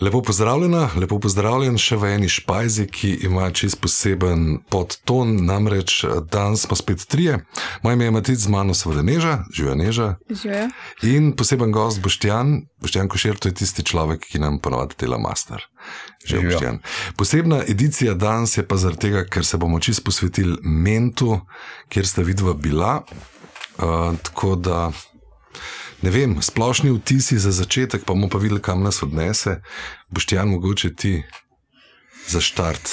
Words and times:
Lepo 0.00 0.22
pozdravljena, 0.22 0.90
lepo 0.94 1.16
pozdravljen 1.18 1.74
še 1.82 1.96
v 1.98 2.12
eni 2.14 2.28
špajzi, 2.30 2.84
ki 2.86 3.08
ima 3.26 3.48
čist 3.50 3.80
poseben 3.82 4.60
podton, 4.70 5.32
namreč 5.42 6.04
danes 6.30 6.62
smo 6.68 6.78
spet 6.78 7.02
trije. 7.10 7.40
Moje 7.82 7.98
ime 7.98 8.06
je 8.06 8.12
Matic, 8.14 8.38
z 8.38 8.52
mano 8.54 8.76
seveda 8.78 9.02
Neža, 9.02 9.32
živijo 9.50 9.74
Neža. 9.74 10.06
Živijo. 10.30 10.68
In 11.02 11.32
poseben 11.34 11.74
gost 11.74 11.98
Boštjan, 12.04 12.60
Boštjan 12.78 13.10
Košer, 13.10 13.42
to 13.42 13.50
je 13.50 13.58
tisti 13.58 13.82
človek, 13.82 14.22
ki 14.22 14.38
nam 14.38 14.60
ponovadi 14.62 14.94
dela 15.02 15.18
master. 15.18 15.66
Živijo 16.22 16.52
Boštjan. 16.52 16.80
Posebna 17.18 17.60
edicija 17.66 18.14
danes 18.14 18.54
je 18.54 18.62
pa 18.62 18.78
zaradi 18.78 19.08
tega, 19.08 19.26
ker 19.26 19.42
se 19.42 19.58
bomo 19.58 19.82
čist 19.82 20.04
posvetili 20.06 20.60
mentu, 20.62 21.40
kjer 21.90 22.06
sta 22.06 22.22
vidva 22.22 22.54
bila. 22.54 23.00
Uh, 23.78 24.14
tako 24.22 24.54
da 24.54 24.92
ne 26.02 26.10
vem, 26.10 26.36
splošni 26.42 26.92
vtisi 26.98 27.38
za 27.38 27.52
začetek, 27.52 28.04
pa 28.04 28.14
bomo 28.14 28.28
pa 28.28 28.38
videli, 28.38 28.62
kam 28.62 28.82
nas 28.82 29.02
odnese. 29.02 29.60
Boš 30.10 30.26
ti 30.26 30.34
jan 30.34 30.48
mogoče 30.48 30.94
ti 30.94 31.22
za 32.28 32.40
štart. 32.40 32.90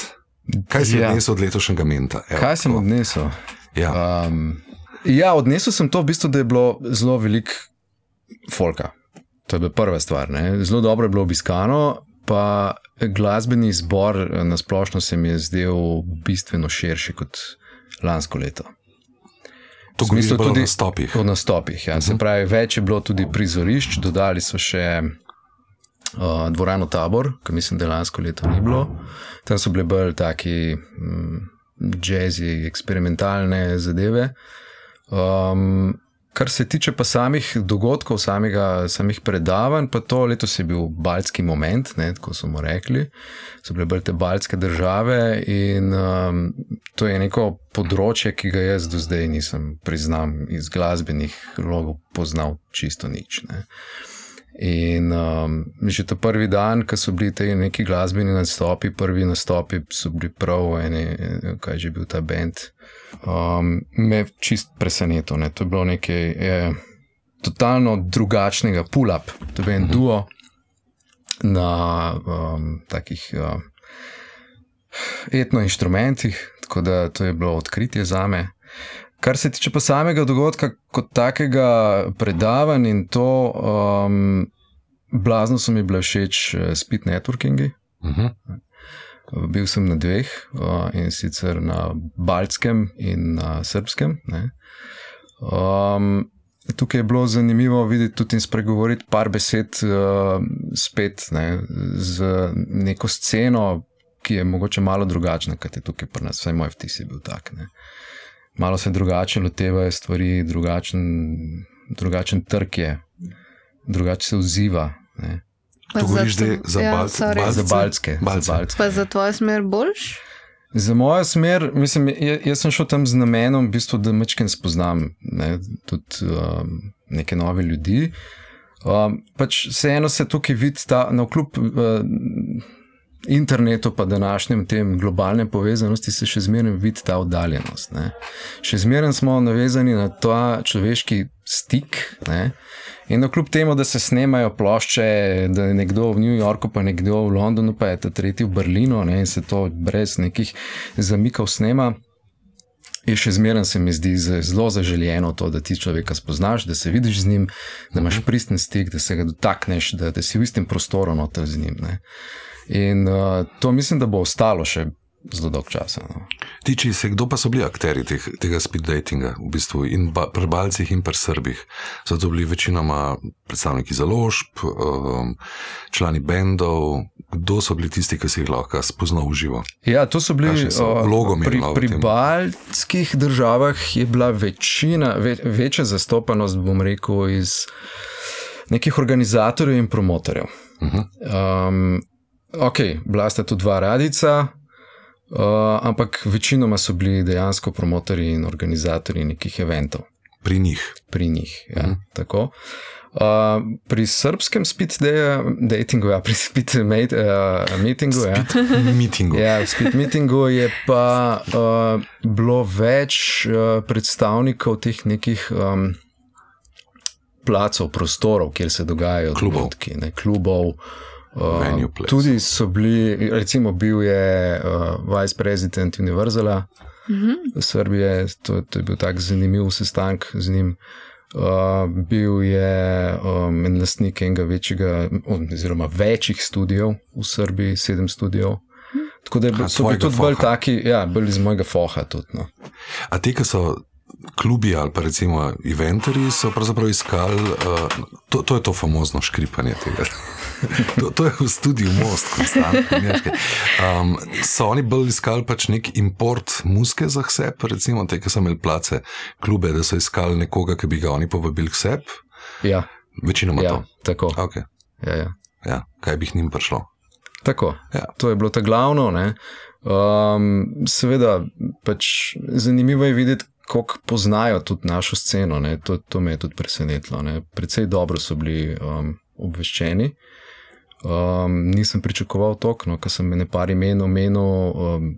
Kaj 0.70 0.86
si 0.86 0.98
ja. 0.98 1.10
odnesel 1.10 1.34
od 1.34 1.41
letošnjega 1.41 1.84
menta? 1.84 2.23
Evo, 2.30 2.40
Kaj 2.40 2.58
sem 2.58 2.76
odnesel? 2.76 3.30
Ja. 3.76 3.94
Um, 4.27 4.62
ja, 5.05 5.34
odnesel 5.34 5.73
sem 5.73 5.90
to, 5.90 6.02
v 6.02 6.12
bistvu, 6.12 6.30
da 6.30 6.41
je 6.41 6.48
bilo 6.49 6.80
zelo 6.82 7.18
veliko 7.18 7.52
folka. 8.52 8.91
To 9.48 9.55
je 9.55 9.60
bila 9.60 9.72
prva 9.72 9.99
stvar. 9.99 10.30
Ne? 10.30 10.63
Zelo 10.66 10.82
dobro 10.82 11.05
je 11.05 11.10
bilo 11.10 11.24
obiskano, 11.24 12.05
pa 12.26 12.76
glasbeni 13.02 13.74
zbor 13.74 14.30
na 14.44 14.58
splošno 14.58 15.02
se 15.02 15.18
mi 15.18 15.30
je 15.30 15.40
zdel 15.40 15.76
bistveno 16.26 16.70
širši 16.70 17.13
kot 17.13 17.38
lansko 18.04 18.38
leto. 18.38 18.63
To 19.95 20.05
bilo 20.12 20.38
tudi 20.38 20.59
na 20.59 20.67
stopih. 20.67 21.16
Na 21.23 21.35
stopih 21.35 21.88
ja. 21.88 21.94
uh 21.94 21.98
-huh. 21.98 22.05
Se 22.05 22.12
mhm. 22.12 22.20
pravi, 22.20 22.45
več 22.45 22.77
je 22.77 22.81
bilo 22.81 22.99
tudi 22.99 23.27
prizorišč, 23.31 23.98
dodali 23.98 24.41
so 24.41 24.58
še 24.58 25.02
uh, 26.18 26.49
dvorano 26.49 26.85
tabor, 26.85 27.31
ki 27.44 27.54
mislim, 27.54 27.80
da 27.80 27.88
lansko 27.88 28.21
leto 28.21 28.49
ni 28.49 28.62
bilo. 28.62 28.88
Tam 29.44 29.59
so 29.59 29.70
bile 29.70 29.84
bolj 29.84 30.13
taki 30.13 30.77
um, 31.01 31.49
jazzy, 31.79 32.68
eksperimentalne 32.68 33.79
zadeve. 33.79 34.34
Um, 35.10 35.99
Kar 36.36 36.50
se 36.52 36.66
tiče 36.68 36.91
pa 36.91 37.04
samih 37.08 37.54
dogodkov, 37.64 38.18
samega, 38.20 38.90
samih 38.91 39.22
predavanj, 39.24 39.88
pa 39.91 40.02
to 40.04 40.26
letos 40.28 40.60
je 40.60 40.66
bil 40.68 40.90
baltski 40.90 41.44
moment, 41.44 41.94
ne, 41.98 42.10
tako 42.14 42.34
smo 42.36 42.62
rekli. 42.62 43.05
So 43.64 43.74
bile 43.74 43.86
bolj 43.86 44.02
te 44.10 44.14
baltske 44.14 44.60
države 44.60 45.44
in 45.48 45.94
um, 45.94 46.41
to 47.00 47.08
je 47.08 47.22
neko 47.24 47.46
področje, 47.76 48.34
ki 48.36 48.52
ga 48.52 48.66
jaz 48.66 48.90
do 48.91 49.00
zdaj 49.00 49.30
nisem, 49.32 49.70
priznam, 49.88 50.41
iz 50.52 50.68
glasbenih 50.70 51.38
logov 51.63 52.02
poznal 52.16 52.58
čisto 52.76 53.08
nič. 53.08 53.46
Ne. 53.48 53.63
In 54.59 55.11
um, 55.11 55.65
že 55.84 56.05
ta 56.07 56.15
prvi 56.15 56.48
dan, 56.48 56.85
ko 56.87 56.95
so 56.95 57.11
bili 57.11 57.34
ti 57.35 57.55
neki 57.55 57.84
glasbeni 57.84 58.31
nastopi, 58.31 58.93
prvi 58.95 59.25
nastopi 59.25 59.81
so 59.91 60.09
bili 60.09 60.29
prav, 60.31 60.79
eni, 60.79 61.03
kaj 61.59 61.77
že 61.77 61.91
bil 61.91 62.05
ta 62.07 62.21
bend 62.21 62.61
um, 63.27 63.81
me 63.98 64.25
čist 64.39 64.69
presenetilo. 64.79 65.39
Ne. 65.39 65.50
To 65.50 65.63
je 65.63 65.69
bilo 65.69 65.83
nekaj 65.85 66.23
je, 66.31 66.73
totalno 67.44 67.97
drugačnega, 67.97 68.83
pull-up, 68.91 69.31
to 69.53 69.61
je 69.61 69.75
en 69.75 69.83
uh 69.83 69.89
mhm. 69.89 69.89
-huh. 69.89 69.94
duo 69.94 70.28
na 71.44 72.13
um, 72.16 72.81
takih 72.88 73.33
uh, 73.33 73.61
etno-inštrumentih, 75.31 76.51
tako 76.61 76.81
da 76.81 77.09
to 77.09 77.25
je 77.25 77.33
bilo 77.33 77.56
odkritje 77.56 78.06
za 78.06 78.28
me. 78.28 78.47
Kar 79.19 79.38
se 79.38 79.50
tiče 79.52 79.72
pa 79.72 79.80
samega 79.80 80.25
dogodka, 80.25 80.69
kot 80.91 81.09
takega 81.13 81.69
predavanja 82.18 82.90
in 82.90 83.08
to, 83.08 83.53
um, 83.56 84.46
blazno 85.12 85.57
so 85.57 85.72
mi 85.72 85.84
bile 85.84 86.02
všeč 86.02 86.53
uh, 86.53 86.74
speed 86.74 87.07
networkingi. 87.09 87.72
Uh 88.00 88.09
mhm. 88.09 88.22
-huh. 88.22 88.59
Bil 89.50 89.68
sem 89.68 89.85
na 89.85 89.96
dveh, 89.96 90.28
in 90.94 91.12
sicer 91.12 91.62
na 91.62 91.96
Baltskem 92.16 92.91
in 92.97 93.34
na 93.34 93.63
Srpskem. 93.63 94.22
Um, 95.41 96.29
tukaj 96.75 97.00
je 97.00 97.03
bilo 97.03 97.28
zanimivo 97.28 97.85
videti 97.85 98.16
tudi 98.16 98.35
in 98.35 98.41
spregovoriti 98.41 99.06
par 99.09 99.29
besed 99.29 99.68
uh, 99.84 100.44
spet 100.75 101.28
ne, 101.31 101.59
z 101.95 102.25
neko 102.68 103.07
sceno, 103.07 103.84
ki 104.22 104.35
je 104.35 104.44
mogoče 104.44 104.81
malo 104.81 105.06
drugačna, 105.06 105.56
kot 105.56 105.75
je 105.75 105.81
tukaj 105.81 106.07
pri 106.07 106.25
nas, 106.25 106.39
vsaj 106.39 106.53
moj 106.53 106.69
vtis 106.69 107.00
je 107.00 107.06
bil 107.06 107.19
tak. 107.19 107.51
Ne. 107.53 107.68
Malo 108.57 108.77
se 108.77 108.89
drugače 108.89 109.39
lotevajo 109.39 109.91
stvari, 109.91 110.43
drugačen, 110.43 111.01
drugačen 111.89 112.43
trg 112.45 112.77
je, 112.77 112.99
drugače 113.88 114.27
se 114.27 114.38
odziva. 114.38 114.93
Ne. 115.17 115.41
To 115.93 116.07
govoriš 116.07 116.35
zdaj 116.35 116.57
za 116.65 116.81
ja, 116.81 116.91
Baltske? 116.95 117.25
Za 117.51 117.63
Baltske. 118.53 118.77
Pa 118.77 118.89
za 118.89 119.05
tvojo 119.05 119.33
smer 119.33 119.61
boljš? 119.61 120.17
Za 120.73 120.94
mojo 120.94 121.23
smer, 121.23 121.71
mislim, 121.73 122.09
jaz 122.45 122.59
sem 122.59 122.71
šel 122.71 122.85
tam 122.85 123.05
z 123.07 123.15
namenom, 123.15 123.67
v 123.67 123.71
bistvu, 123.77 123.99
da 124.03 124.11
mečken 124.11 124.49
spoznam 124.49 125.05
ne, 125.21 125.59
tudi 125.88 126.27
um, 126.27 126.91
neke 127.09 127.35
nove 127.35 127.63
ljudi. 127.63 128.11
Um, 128.83 129.21
pač 129.38 129.67
vseeno 129.71 130.09
se 130.09 130.27
tukaj 130.27 130.55
vidi, 130.55 130.83
da 130.89 131.07
na 131.11 131.27
kljub 131.27 131.57
uh, 131.57 131.69
internetu, 133.28 133.91
pa 133.96 134.06
današnjem 134.06 134.66
tem 134.66 134.97
globalnem 135.00 135.50
povezanosti, 135.50 136.12
se 136.12 136.25
še 136.25 136.46
zmeraj 136.47 136.72
vidi 136.72 137.02
ta 137.06 137.18
oddaljenost. 137.18 137.91
Ne. 137.91 138.12
Še 138.62 138.84
zmeraj 138.86 139.13
smo 139.13 139.40
navezani 139.41 139.96
na 139.97 140.09
ta 140.09 140.62
človeški 140.63 141.25
stik. 141.46 142.02
Ne. 142.28 142.52
In 143.09 143.22
no, 143.22 143.30
kljub 143.30 143.50
temu, 143.53 143.75
da 143.75 143.84
se 143.86 144.00
snemajo 144.00 144.56
plošče, 144.58 145.06
da 145.53 145.69
je 145.69 145.78
nekdo 145.78 146.09
v 146.12 146.24
New 146.24 146.38
Yorku, 146.38 146.72
pa 146.74 146.81
nekdo 146.81 147.22
v 147.28 147.36
Londonu, 147.38 147.75
pa 147.78 147.94
je 147.94 148.02
ta 148.08 148.09
tretji 148.09 148.47
v 148.47 148.56
Berlinu, 148.58 149.03
ne, 149.06 149.19
in 149.22 149.30
se 149.30 149.44
to 149.46 149.68
brez 149.69 150.18
nekih 150.18 150.53
zamikov 150.97 151.47
snema, 151.47 151.94
je 153.06 153.16
še 153.16 153.36
zmeraj 153.38 153.66
se 153.69 153.80
mi 153.80 153.94
zdi 153.94 154.16
zelo 154.18 154.69
zaželjeno 154.74 155.31
to, 155.38 155.50
da 155.53 155.62
ti 155.62 155.78
človeka 155.78 156.16
spoznaš, 156.18 156.66
da 156.66 156.75
se 156.75 156.90
vidiš 156.92 157.22
z 157.22 157.28
njim, 157.28 157.47
da 157.94 158.02
imaš 158.02 158.24
pristen 158.25 158.57
stik, 158.57 158.90
da 158.90 159.00
se 159.00 159.16
ga 159.16 159.24
dotakneš, 159.30 159.92
da, 160.00 160.09
da 160.12 160.22
si 160.22 160.40
v 160.42 160.47
istem 160.50 160.66
prostoru 160.66 161.16
noter 161.16 161.46
z 161.46 161.62
njim. 161.62 161.78
Ne. 161.81 162.00
In 162.67 163.07
uh, 163.07 163.45
to 163.59 163.71
mislim, 163.71 163.99
da 163.99 164.05
bo 164.05 164.23
ostalo 164.25 164.65
še 164.65 164.85
zelo 165.33 165.49
dolg 165.49 165.69
čas. 165.69 165.97
No. 165.97 166.25
Tiči 166.63 166.93
se, 166.93 167.09
kdo 167.09 167.27
pa 167.29 167.37
so 167.37 167.49
bili 167.49 167.63
akteri 167.65 168.03
teh, 168.05 168.21
tega 168.41 168.59
speed 168.61 168.85
datinga, 168.85 169.35
v 169.39 169.49
bistvu, 169.53 169.85
in 169.89 170.09
ba, 170.13 170.27
pri 170.33 170.47
Balcih 170.49 170.91
in 170.91 171.01
pri 171.05 171.17
Srbih? 171.17 171.61
So 172.05 172.17
to 172.17 172.29
bili 172.29 172.45
večinoma 172.45 173.17
predstavniki 173.49 173.93
založb, 173.93 174.63
um, 174.63 175.35
člani 175.91 176.19
bendov. 176.19 177.05
Kdo 177.33 177.59
so 177.61 177.75
bili 177.75 177.89
tisti, 177.89 178.19
ki 178.21 178.29
si 178.29 178.43
jih 178.43 178.49
lahko 178.53 178.81
spoznal 178.85 179.25
v 179.29 179.37
živo? 179.37 179.63
Ja, 179.85 180.05
to 180.05 180.21
so 180.21 180.37
bili 180.37 180.69
vlogomi. 180.79 181.45
Pri, 181.45 181.61
pri 181.75 181.89
baltskih 182.01 183.15
državah 183.17 183.77
je 183.97 184.05
bila 184.05 184.29
večina, 184.29 185.15
ve, 185.17 185.37
večja 185.43 185.85
zastopanost, 185.85 186.61
bom 186.61 186.81
rekel, 186.85 187.29
iz 187.41 187.65
nekih 188.69 188.97
organizatorjev 188.97 189.77
in 189.77 189.87
promotorjev. 189.87 190.45
Uh 190.81 190.89
-huh. 190.93 191.03
um, 191.67 192.01
ok, 192.59 192.79
bila 193.05 193.29
sta 193.29 193.43
tu 193.43 193.55
dva 193.55 193.79
radica, 193.79 194.47
Uh, 195.29 195.39
ampak 195.81 196.21
večinoma 196.25 196.77
so 196.77 196.93
bili 196.93 197.23
dejansko 197.23 197.71
promotori 197.71 198.31
in 198.31 198.45
organizatori 198.45 199.23
nekih 199.25 199.59
eventov. 199.59 200.01
Pri 200.43 200.59
njih. 200.59 200.94
Pri 201.09 201.29
njih, 201.29 201.65
ja. 201.75 201.88
Mm. 201.88 202.01
Tako. 202.13 202.49
Uh, 203.13 203.21
pri 203.88 204.07
srpskem 204.07 204.65
speed 204.65 204.94
datingu, 205.59 206.07
ja, 206.07 206.19
pri 206.25 206.33
speed 206.33 206.75
mate, 206.85 207.17
uh, 207.17 207.81
meetingu, 207.81 208.19
ja. 208.25 208.45
meetingu. 208.94 209.38
ja, 209.38 209.65
speed 209.65 209.95
meetingu 209.95 210.47
je 210.47 210.69
pa 210.85 211.41
uh, 211.47 212.05
bilo 212.21 212.63
več 212.63 213.47
uh, 213.49 213.81
predstavnikov 213.88 214.77
teh 214.85 215.05
nekih 215.05 215.47
um, 215.51 215.89
placov, 217.45 217.89
prostorov, 217.89 218.53
kjer 218.53 218.69
se 218.69 218.85
dogajajo 218.85 219.33
dogodki, 219.41 219.97
klubov. 220.21 220.67
Uh, 220.67 221.14
tudi 222.07 222.40
so 222.40 222.68
bili, 222.68 223.30
recimo, 223.31 223.71
bil 223.71 224.04
je 224.04 224.62
uh, 224.63 225.19
vice 225.19 225.36
president 225.38 226.00
Univerzala 226.00 226.68
uh 227.09 227.15
mhm. 227.15 227.25
-huh. 227.25 227.62
Srbije, 227.62 228.27
to, 228.42 228.62
to 228.62 228.80
je 228.80 228.83
bil 228.83 228.95
tak 228.95 229.19
zanimiv 229.19 229.69
sestanek 229.69 230.31
z 230.33 230.50
njim. 230.50 230.75
Uh, 231.36 232.06
bil 232.09 232.44
je 232.44 233.13
um, 233.24 233.65
en 233.65 233.80
lastnik 233.80 234.21
enega 234.21 234.44
večjega, 234.44 235.09
oziroma 235.54 235.89
večjih 235.95 236.44
studijev 236.44 236.88
v 236.89 237.24
Srbiji, 237.24 237.77
sedem 237.77 238.07
studijev. 238.07 238.56
Tako 239.24 239.39
da 239.39 239.48
Aha, 239.48 239.68
so 239.69 239.83
bili 239.83 240.00
tudi 240.00 240.18
bolj 240.18 240.36
taki, 240.42 240.81
ja, 240.86 241.06
bolj 241.06 241.27
iz 241.27 241.38
mojega 241.38 241.63
foha. 241.63 242.04
Tudi, 242.04 242.27
no. 242.33 242.48
A 243.09 243.19
te, 243.19 243.33
ki 243.33 243.44
so 243.44 243.75
klubi 244.36 244.75
ali 244.75 244.92
pa 244.94 245.01
recimo 245.01 245.54
eventari, 245.65 246.31
so 246.31 246.51
pravzaprav 246.51 246.89
iskali, 246.89 247.42
uh, 247.42 247.89
to, 248.30 248.42
to 248.42 248.56
je 248.56 248.63
to 248.63 248.74
famozno 248.74 249.21
škripanje 249.21 249.74
tega. 249.83 250.06
to, 251.00 251.10
to 251.12 251.25
je 251.25 251.31
v 251.40 251.48
studiu 251.50 251.92
Most, 252.00 252.28
konstantno. 252.36 252.98
Um, 253.81 254.16
so 254.44 254.68
oni 254.72 254.81
bolj 254.81 255.10
iskali 255.13 255.46
pač 255.46 255.68
nek 255.68 255.92
import 255.98 256.62
muske 256.63 257.07
za 257.10 257.24
sebe, 257.30 257.68
recimo 257.72 258.06
te, 258.06 258.19
ki 258.19 258.30
so 258.30 258.40
imeli 258.40 258.57
place, 258.60 259.02
klube, 259.44 259.74
da 259.75 259.84
so 259.84 259.98
iskali 260.00 260.38
nekoga, 260.38 260.78
ki 260.78 260.88
bi 260.88 261.00
ga 261.04 261.12
oni 261.12 261.30
povabili 261.30 261.69
k 261.69 261.75
sebi. 261.75 262.19
Ja. 262.63 262.84
Večinoma 263.24 263.63
ja, 263.63 263.69
to. 263.69 263.84
Tako. 264.04 264.31
Okay. 264.38 264.63
Ja, 265.06 265.16
ja. 265.16 265.34
Ja, 265.66 265.81
kaj 266.00 266.18
bi 266.18 266.25
jih 266.25 266.36
njim 266.36 266.50
prišlo? 266.50 266.86
Tako, 267.44 267.75
Ja. 267.94 268.06
to 268.18 268.30
je 268.30 268.36
bilo 268.36 268.50
ta 268.50 268.62
glavno. 268.62 269.12
ne. 269.12 269.34
Um, 269.86 270.66
seveda, 270.88 271.46
pač 271.84 272.34
zanimivo 272.48 273.06
je 273.06 273.13
videti, 273.13 273.46
kako 273.68 273.98
poznajo 274.06 274.60
tudi 274.60 274.88
našo 274.88 275.16
sceno. 275.16 275.60
ne. 275.60 275.80
To, 275.80 275.98
to 275.98 276.19
me 276.19 276.31
je 276.31 276.38
tudi 276.38 276.56
presenetilo. 276.56 277.22
ne. 277.22 277.42
Precej 277.56 277.86
dobro 277.86 278.19
so 278.19 278.36
bili 278.36 278.78
um, 278.81 279.18
obveščeni. 279.38 280.16
Um, 281.06 281.69
nisem 281.69 282.02
pričakoval 282.02 282.56
toliko, 282.57 282.90
no, 282.90 282.98
ker 282.98 283.12
sem 283.13 283.30
ne 283.30 283.46
par 283.46 283.69
imen 283.69 284.02
omenil, 284.02 284.42
um, 284.74 285.12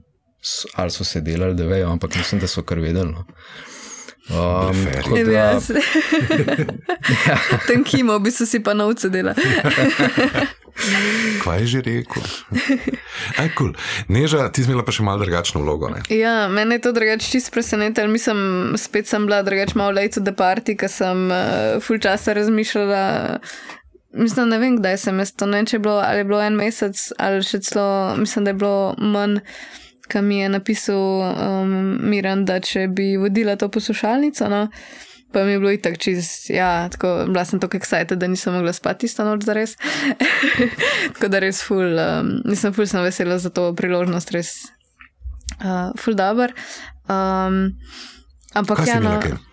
ali 0.75 0.91
so 0.91 1.05
se 1.07 1.21
delali, 1.21 1.55
da 1.55 1.63
vejo, 1.63 1.87
ampak 1.91 2.15
mislim, 2.15 2.41
da 2.43 2.47
so 2.47 2.61
kar 2.61 2.79
vedeli. 2.83 3.11
No. 3.11 3.23
Um, 4.29 4.85
tako 4.93 5.15
Ne 5.15 5.23
da- 5.23 5.31
jaz. 5.31 5.71
Tam 7.67 7.83
kimo, 7.83 8.19
bi 8.19 8.31
so 8.31 8.45
si 8.45 8.59
pa 8.63 8.73
novce 8.73 9.09
dela. 9.09 9.33
Kaj 11.43 11.59
je 11.59 11.67
že 11.67 11.79
rekel? 11.81 12.23
Aj, 13.39 13.49
cool. 13.57 13.71
Neža, 14.11 14.51
ti 14.53 14.61
si 14.61 14.69
imela 14.69 14.85
pa 14.85 14.93
še 14.93 15.01
malo 15.07 15.23
drugačno 15.23 15.63
vlogo. 15.63 15.89
Ne? 15.89 16.03
Ja, 16.13 16.45
mene 16.51 16.77
je 16.77 16.83
to 16.85 16.91
drugače 16.93 17.25
čisto 17.31 17.55
presenetilo. 17.55 18.11
Mislim, 18.11 18.75
spet 18.77 19.07
sem 19.09 19.25
bila 19.25 19.41
drugače 19.41 19.73
malo 19.79 20.03
to 20.13 20.21
the 20.21 20.35
party, 20.35 20.75
ker 20.77 20.91
sem 20.91 21.31
uh, 21.31 21.79
full 21.81 21.97
časa 21.99 22.35
razmišljala. 22.37 23.39
Mislim, 24.17 24.49
ne 24.49 24.57
vem, 24.59 24.77
kdaj 24.79 24.97
sem 24.97 25.19
jaz 25.21 25.33
to 25.37 25.45
ne, 25.49 25.63
če 25.65 25.77
je 25.77 25.81
bilo, 25.85 25.97
ali 26.03 26.23
je 26.23 26.27
bilo 26.29 26.41
en 26.41 26.55
mesec, 26.57 27.01
ali 27.21 27.43
še 27.45 27.61
celo, 27.67 28.15
mislim, 28.17 28.47
da 28.47 28.53
je 28.53 28.59
bilo 28.61 28.95
manj, 28.97 29.41
kam 30.07 30.25
mi 30.25 30.39
je 30.39 30.49
napisal 30.49 31.01
um, 31.27 31.75
Miran, 32.09 32.45
da 32.47 32.59
če 32.63 32.87
bi 32.87 33.11
vodila 33.19 33.57
to 33.59 33.69
poslušalnico, 33.69 34.47
no, 34.49 34.67
pa 35.35 35.43
mi 35.45 35.53
je 35.53 35.59
bilo 35.61 35.73
itak 35.75 35.99
čist, 36.01 36.49
ja, 36.49 36.87
tako, 36.89 37.27
bila 37.29 37.43
sem 37.45 37.61
tako 37.61 37.77
excited, 37.77 38.17
da 38.17 38.29
nisem 38.31 38.55
mogla 38.57 38.73
spati 38.73 39.05
isto 39.05 39.25
noč 39.27 39.45
za 39.45 39.53
res. 39.57 39.75
tako 41.13 41.29
da 41.33 41.43
res 41.43 41.61
full, 41.67 41.99
um, 42.01 42.37
nisem 42.47 42.73
full 42.73 42.89
sem 42.89 43.03
vesela 43.05 43.37
za 43.37 43.51
to 43.53 43.69
priložnost, 43.77 44.33
res 44.33 44.55
uh, 45.59 45.91
full 45.99 46.17
dober. 46.17 46.55
Um, 47.05 47.77
ampak 48.55 48.81
Kaj 48.81 48.95
ja, 48.95 49.03
no, 49.03 49.19
imela? 49.19 49.43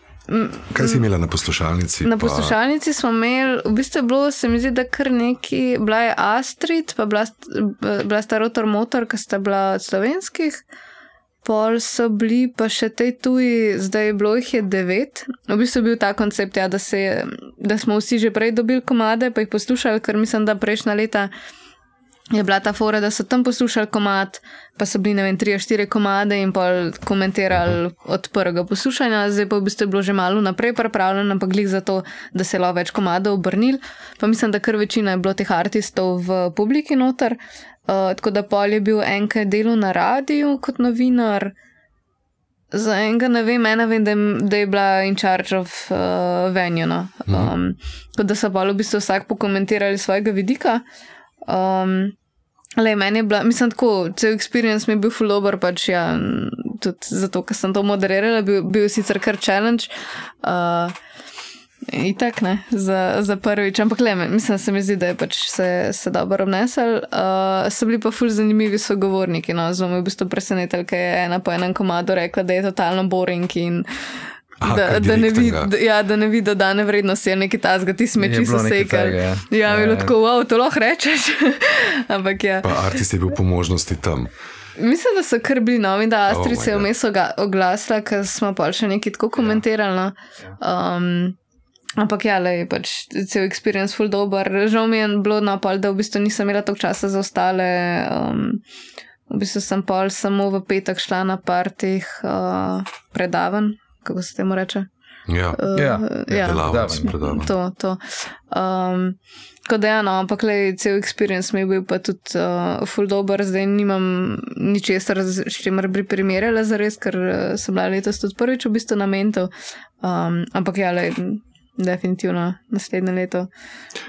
Kaj? 0.73 0.89
Si 0.89 0.97
imela 0.97 1.19
na 1.19 1.27
poslušalnici? 1.27 2.05
Na 2.05 2.17
pa- 2.17 2.27
poslušalnici 2.27 2.93
smo 2.93 3.11
imeli, 3.11 3.61
v 3.65 3.73
bistvu 3.73 3.99
je 3.99 4.03
bilo, 4.03 4.31
se 4.31 4.49
mi 4.49 4.59
zdi, 4.59 4.71
da 4.71 4.85
kar 4.89 5.11
neki, 5.13 5.77
bila 5.81 6.01
je 6.01 6.15
Astrid, 6.17 6.95
pa 6.97 7.05
bila, 7.05 7.27
bila 8.05 8.23
sta 8.23 8.39
Rotor 8.39 8.67
Motor, 8.67 9.07
ki 9.07 9.19
sta 9.19 9.39
bila 9.39 9.75
od 9.75 9.85
slovenskih, 9.85 10.57
pol 11.45 11.77
so 11.81 12.09
bili 12.09 12.49
pa 12.57 12.71
še 12.73 12.89
te 12.89 13.11
tuji, 13.13 13.77
zdaj 13.79 14.07
je 14.07 14.15
bilo 14.15 14.37
jih 14.37 14.55
je 14.55 14.63
devet. 14.63 15.27
V 15.49 15.59
bistvu 15.61 15.83
je 15.83 15.89
bil 15.91 15.99
ta 16.01 16.15
koncept, 16.17 16.57
ja, 16.57 16.69
da, 16.69 16.79
se, 16.81 17.25
da 17.59 17.77
smo 17.79 18.01
vsi 18.01 18.19
že 18.19 18.31
prej 18.33 18.53
dobili 18.57 18.81
komade, 18.81 19.29
pa 19.31 19.45
jih 19.45 19.53
poslušali, 19.53 20.01
ker 20.01 20.17
mislim, 20.17 20.49
da 20.49 20.57
prejšnja 20.57 20.95
leta 20.95 21.29
je 22.33 22.43
bila 22.43 22.61
ta 22.61 22.73
fora, 22.73 23.01
da 23.01 23.11
so 23.11 23.25
tam 23.25 23.45
poslušali 23.45 23.87
komat, 23.87 24.41
pa 24.79 24.87
so 24.87 24.99
bili, 24.99 25.15
ne 25.15 25.23
vem, 25.23 25.37
tri 25.39 25.59
štiri 25.59 25.85
komade 25.87 26.39
in 26.41 26.53
pol 26.53 26.89
komentirali 27.05 27.91
od 28.05 28.29
prvega 28.33 28.65
poslušanja, 28.65 29.29
zdaj 29.31 29.49
pa 29.49 29.59
v 29.61 29.67
bistvu 29.69 29.85
je 29.85 29.91
bilo 29.93 30.03
že 30.03 30.13
malo 30.13 30.41
naprej 30.41 30.73
pripravljeno, 30.75 31.37
ampak 31.37 31.53
glih 31.53 31.69
za 31.69 31.81
to, 31.81 32.03
da 32.33 32.45
se 32.45 32.57
je 32.57 32.61
lahko 32.61 32.81
več 32.81 32.91
komadov 32.91 33.35
obrnil. 33.35 33.79
Pa 34.21 34.27
mislim, 34.27 34.51
da 34.51 34.59
kar 34.59 34.77
večina 34.77 35.11
je 35.11 35.21
bilo 35.21 35.35
teh 35.35 35.53
artistov 35.53 36.25
v 36.25 36.51
publiki 36.57 36.97
noter. 36.97 37.37
Uh, 37.85 38.17
tako 38.17 38.31
da 38.31 38.43
pol 38.43 38.73
je 38.73 38.81
bil 38.81 39.03
enkrat 39.05 39.49
delo 39.53 39.77
na 39.77 39.93
radiju 39.93 40.59
kot 40.63 40.79
novinar. 40.79 41.51
Za 42.73 42.97
enega 42.97 43.29
ne 43.29 43.43
vem, 43.45 43.67
ena 43.67 43.85
vem, 43.85 44.05
da 44.05 44.11
je, 44.11 44.17
da 44.49 44.57
je 44.57 44.67
bila 44.67 45.03
in 45.05 45.17
charge 45.17 45.53
of 45.57 45.91
uh, 45.93 46.49
venue. 46.55 46.87
No. 46.87 47.05
Um, 47.29 47.75
tako 48.17 48.25
da 48.33 48.35
so 48.35 48.49
pa 48.51 48.65
v 48.65 48.73
bistvu 48.81 49.03
vsak 49.05 49.29
pokomentirali 49.29 49.99
svojega 49.99 50.33
vidika. 50.33 50.81
Um, 51.47 52.13
le, 52.77 52.97
meni 52.97 53.19
je 53.19 53.23
bila, 53.23 53.43
mislim, 53.43 53.71
tako, 53.71 54.09
cel 54.17 54.35
experience 54.35 54.89
mi 54.89 54.95
je 54.95 55.03
bil 55.07 55.11
full 55.11 55.33
over, 55.33 55.59
pač 55.61 55.89
ja, 55.89 56.05
tudi 56.81 56.99
zato, 57.23 57.45
ker 57.47 57.57
sem 57.57 57.75
to 57.75 57.83
moderirala, 57.87 58.43
bil, 58.43 58.63
bil 58.63 58.89
sicer 58.89 59.21
kar 59.23 59.41
challenge. 59.41 59.91
Uh, 60.43 60.93
Itak 61.93 62.41
ne, 62.41 62.59
za, 62.71 63.21
za 63.21 63.37
prvič, 63.37 63.77
ampak 63.81 64.01
le, 64.01 64.15
mislim, 64.15 64.59
se 64.59 64.73
mi 64.73 64.83
zdi, 64.83 64.97
da 64.97 65.07
je 65.07 65.15
pač 65.21 65.37
se, 65.51 65.91
se 65.93 66.11
dobro 66.11 66.47
obnesel. 66.47 66.95
Uh, 67.13 67.69
so 67.69 67.87
bili 67.87 68.01
pa 68.01 68.11
ful 68.11 68.29
zanimivi 68.33 68.79
sogovorniki, 68.79 69.53
no, 69.53 69.69
zelo 69.77 69.91
me 69.91 69.99
je 69.99 70.01
v 70.01 70.07
bistvu 70.09 70.29
presenetilo, 70.33 70.87
ker 70.89 70.99
je 70.99 71.25
ena 71.27 71.39
po 71.45 71.53
enem 71.53 71.75
komadu 71.77 72.17
rekla, 72.17 72.43
da 72.43 72.57
je 72.57 72.63
totalno 72.71 73.05
boring 73.09 73.57
in 73.61 73.83
Aha, 74.65 74.77
da, 74.77 75.01
da, 75.01 75.17
ne 75.17 75.31
vi, 75.31 75.51
da, 75.51 75.77
ja, 75.79 76.03
da 76.03 76.17
ne 76.17 76.29
vidi 76.29 76.47
dodane 76.47 76.85
vrednosti 76.85 77.33
ali 77.33 77.47
nekaj 77.47 77.61
tasga, 77.61 77.93
ti 77.93 78.05
Je 78.05 78.09
smeči 78.09 78.47
so 78.47 78.59
sekali. 78.59 79.17
ja. 79.17 79.23
Ja, 79.51 79.59
Ja, 79.59 79.77
bilo 79.77 79.93
ja. 79.93 79.99
tako, 79.99 80.15
wow, 80.25 80.45
to 80.49 80.57
lahko 80.59 80.81
rečeš. 80.81 81.21
ampak 82.15 82.45
ja. 82.45 82.61
Pa 82.63 82.87
artist 82.87 83.13
je 83.13 83.19
bil 83.19 83.31
po 83.37 83.43
možnosti 83.43 83.97
tam. 84.01 84.27
Mislim, 84.79 85.15
da 85.17 85.23
so 85.23 85.39
kar 85.39 85.61
bili 85.61 85.79
novi, 85.79 86.07
da 86.07 86.29
Astrid 86.33 86.59
Oh 86.59 86.65
se 86.65 86.71
je 86.71 86.77
vmes 86.79 87.05
oglasila, 87.39 88.01
ker 88.03 88.27
smo 88.27 88.55
pa 88.55 88.73
še 88.75 88.89
nekaj 88.91 89.13
tako 89.15 89.29
komentirali. 89.31 89.95
No. 89.95 90.09
Um, 90.59 91.37
ampak 91.95 92.25
ja, 92.27 92.41
le 92.43 92.67
pač 92.67 93.07
cel 93.31 93.47
experience 93.47 93.95
full 93.95 94.11
dober. 94.11 94.51
Žal 94.67 94.89
mi 94.91 94.99
je 94.99 95.09
bilo 95.23 95.39
napol, 95.41 95.79
da 95.79 95.93
v 95.95 96.01
bistvu 96.03 96.25
nisem 96.25 96.49
imela 96.49 96.65
toliko 96.67 96.89
časa 96.89 97.09
za 97.09 97.23
ostale. 97.23 97.69
Um, 98.11 98.59
v 99.31 99.39
bistvu 99.45 99.63
sem 99.63 99.83
pol 99.87 100.11
samo 100.11 100.51
v 100.51 100.65
petek 100.67 100.99
šla 100.99 101.23
na 101.25 101.37
partih 101.39 102.03
uh, 102.27 102.83
predavanj, 103.15 103.79
kako 104.05 104.23
se 104.23 104.37
temu 104.37 104.55
reče. 104.55 104.85
Ja, 105.29 105.55
Uh, 105.59 105.81
Ja, 105.81 105.99
ja. 106.29 106.47
delavec, 106.53 107.01
predavanj. 107.09 107.47
To, 107.49 107.71
to. 107.79 107.97
Um, 108.53 109.15
Tako 109.65 109.79
da, 109.81 109.89
ja, 109.89 110.03
no, 110.05 110.11
ampak 110.21 110.43
le, 110.45 110.77
cel 110.77 110.99
experience 111.01 111.55
mi 111.57 111.63
je 111.63 111.67
bil 111.67 111.85
pa 111.89 111.97
tudi 111.99 112.37
uh, 112.37 112.85
full 112.85 113.09
dober, 113.09 113.41
zdaj 113.41 113.65
nimam 113.67 114.37
ničesar, 114.61 115.23
s 115.25 115.57
čimer 115.57 115.89
bi 115.89 116.03
primerjala 116.05 116.67
za 116.69 116.77
res, 116.77 116.99
ker 117.01 117.17
uh, 117.17 117.57
sem 117.57 117.73
bila 117.73 117.89
letos 117.89 118.21
tudi 118.21 118.37
prvič 118.37 118.67
v 118.69 118.75
bistvu 118.77 118.99
na 119.01 119.07
mentu. 119.09 119.47
Um, 120.05 120.43
ampak 120.53 120.83
ja, 120.83 120.93
le, 120.93 121.09
definitivno 121.77 122.55
naslednje 122.69 123.13
leto. 123.13 123.47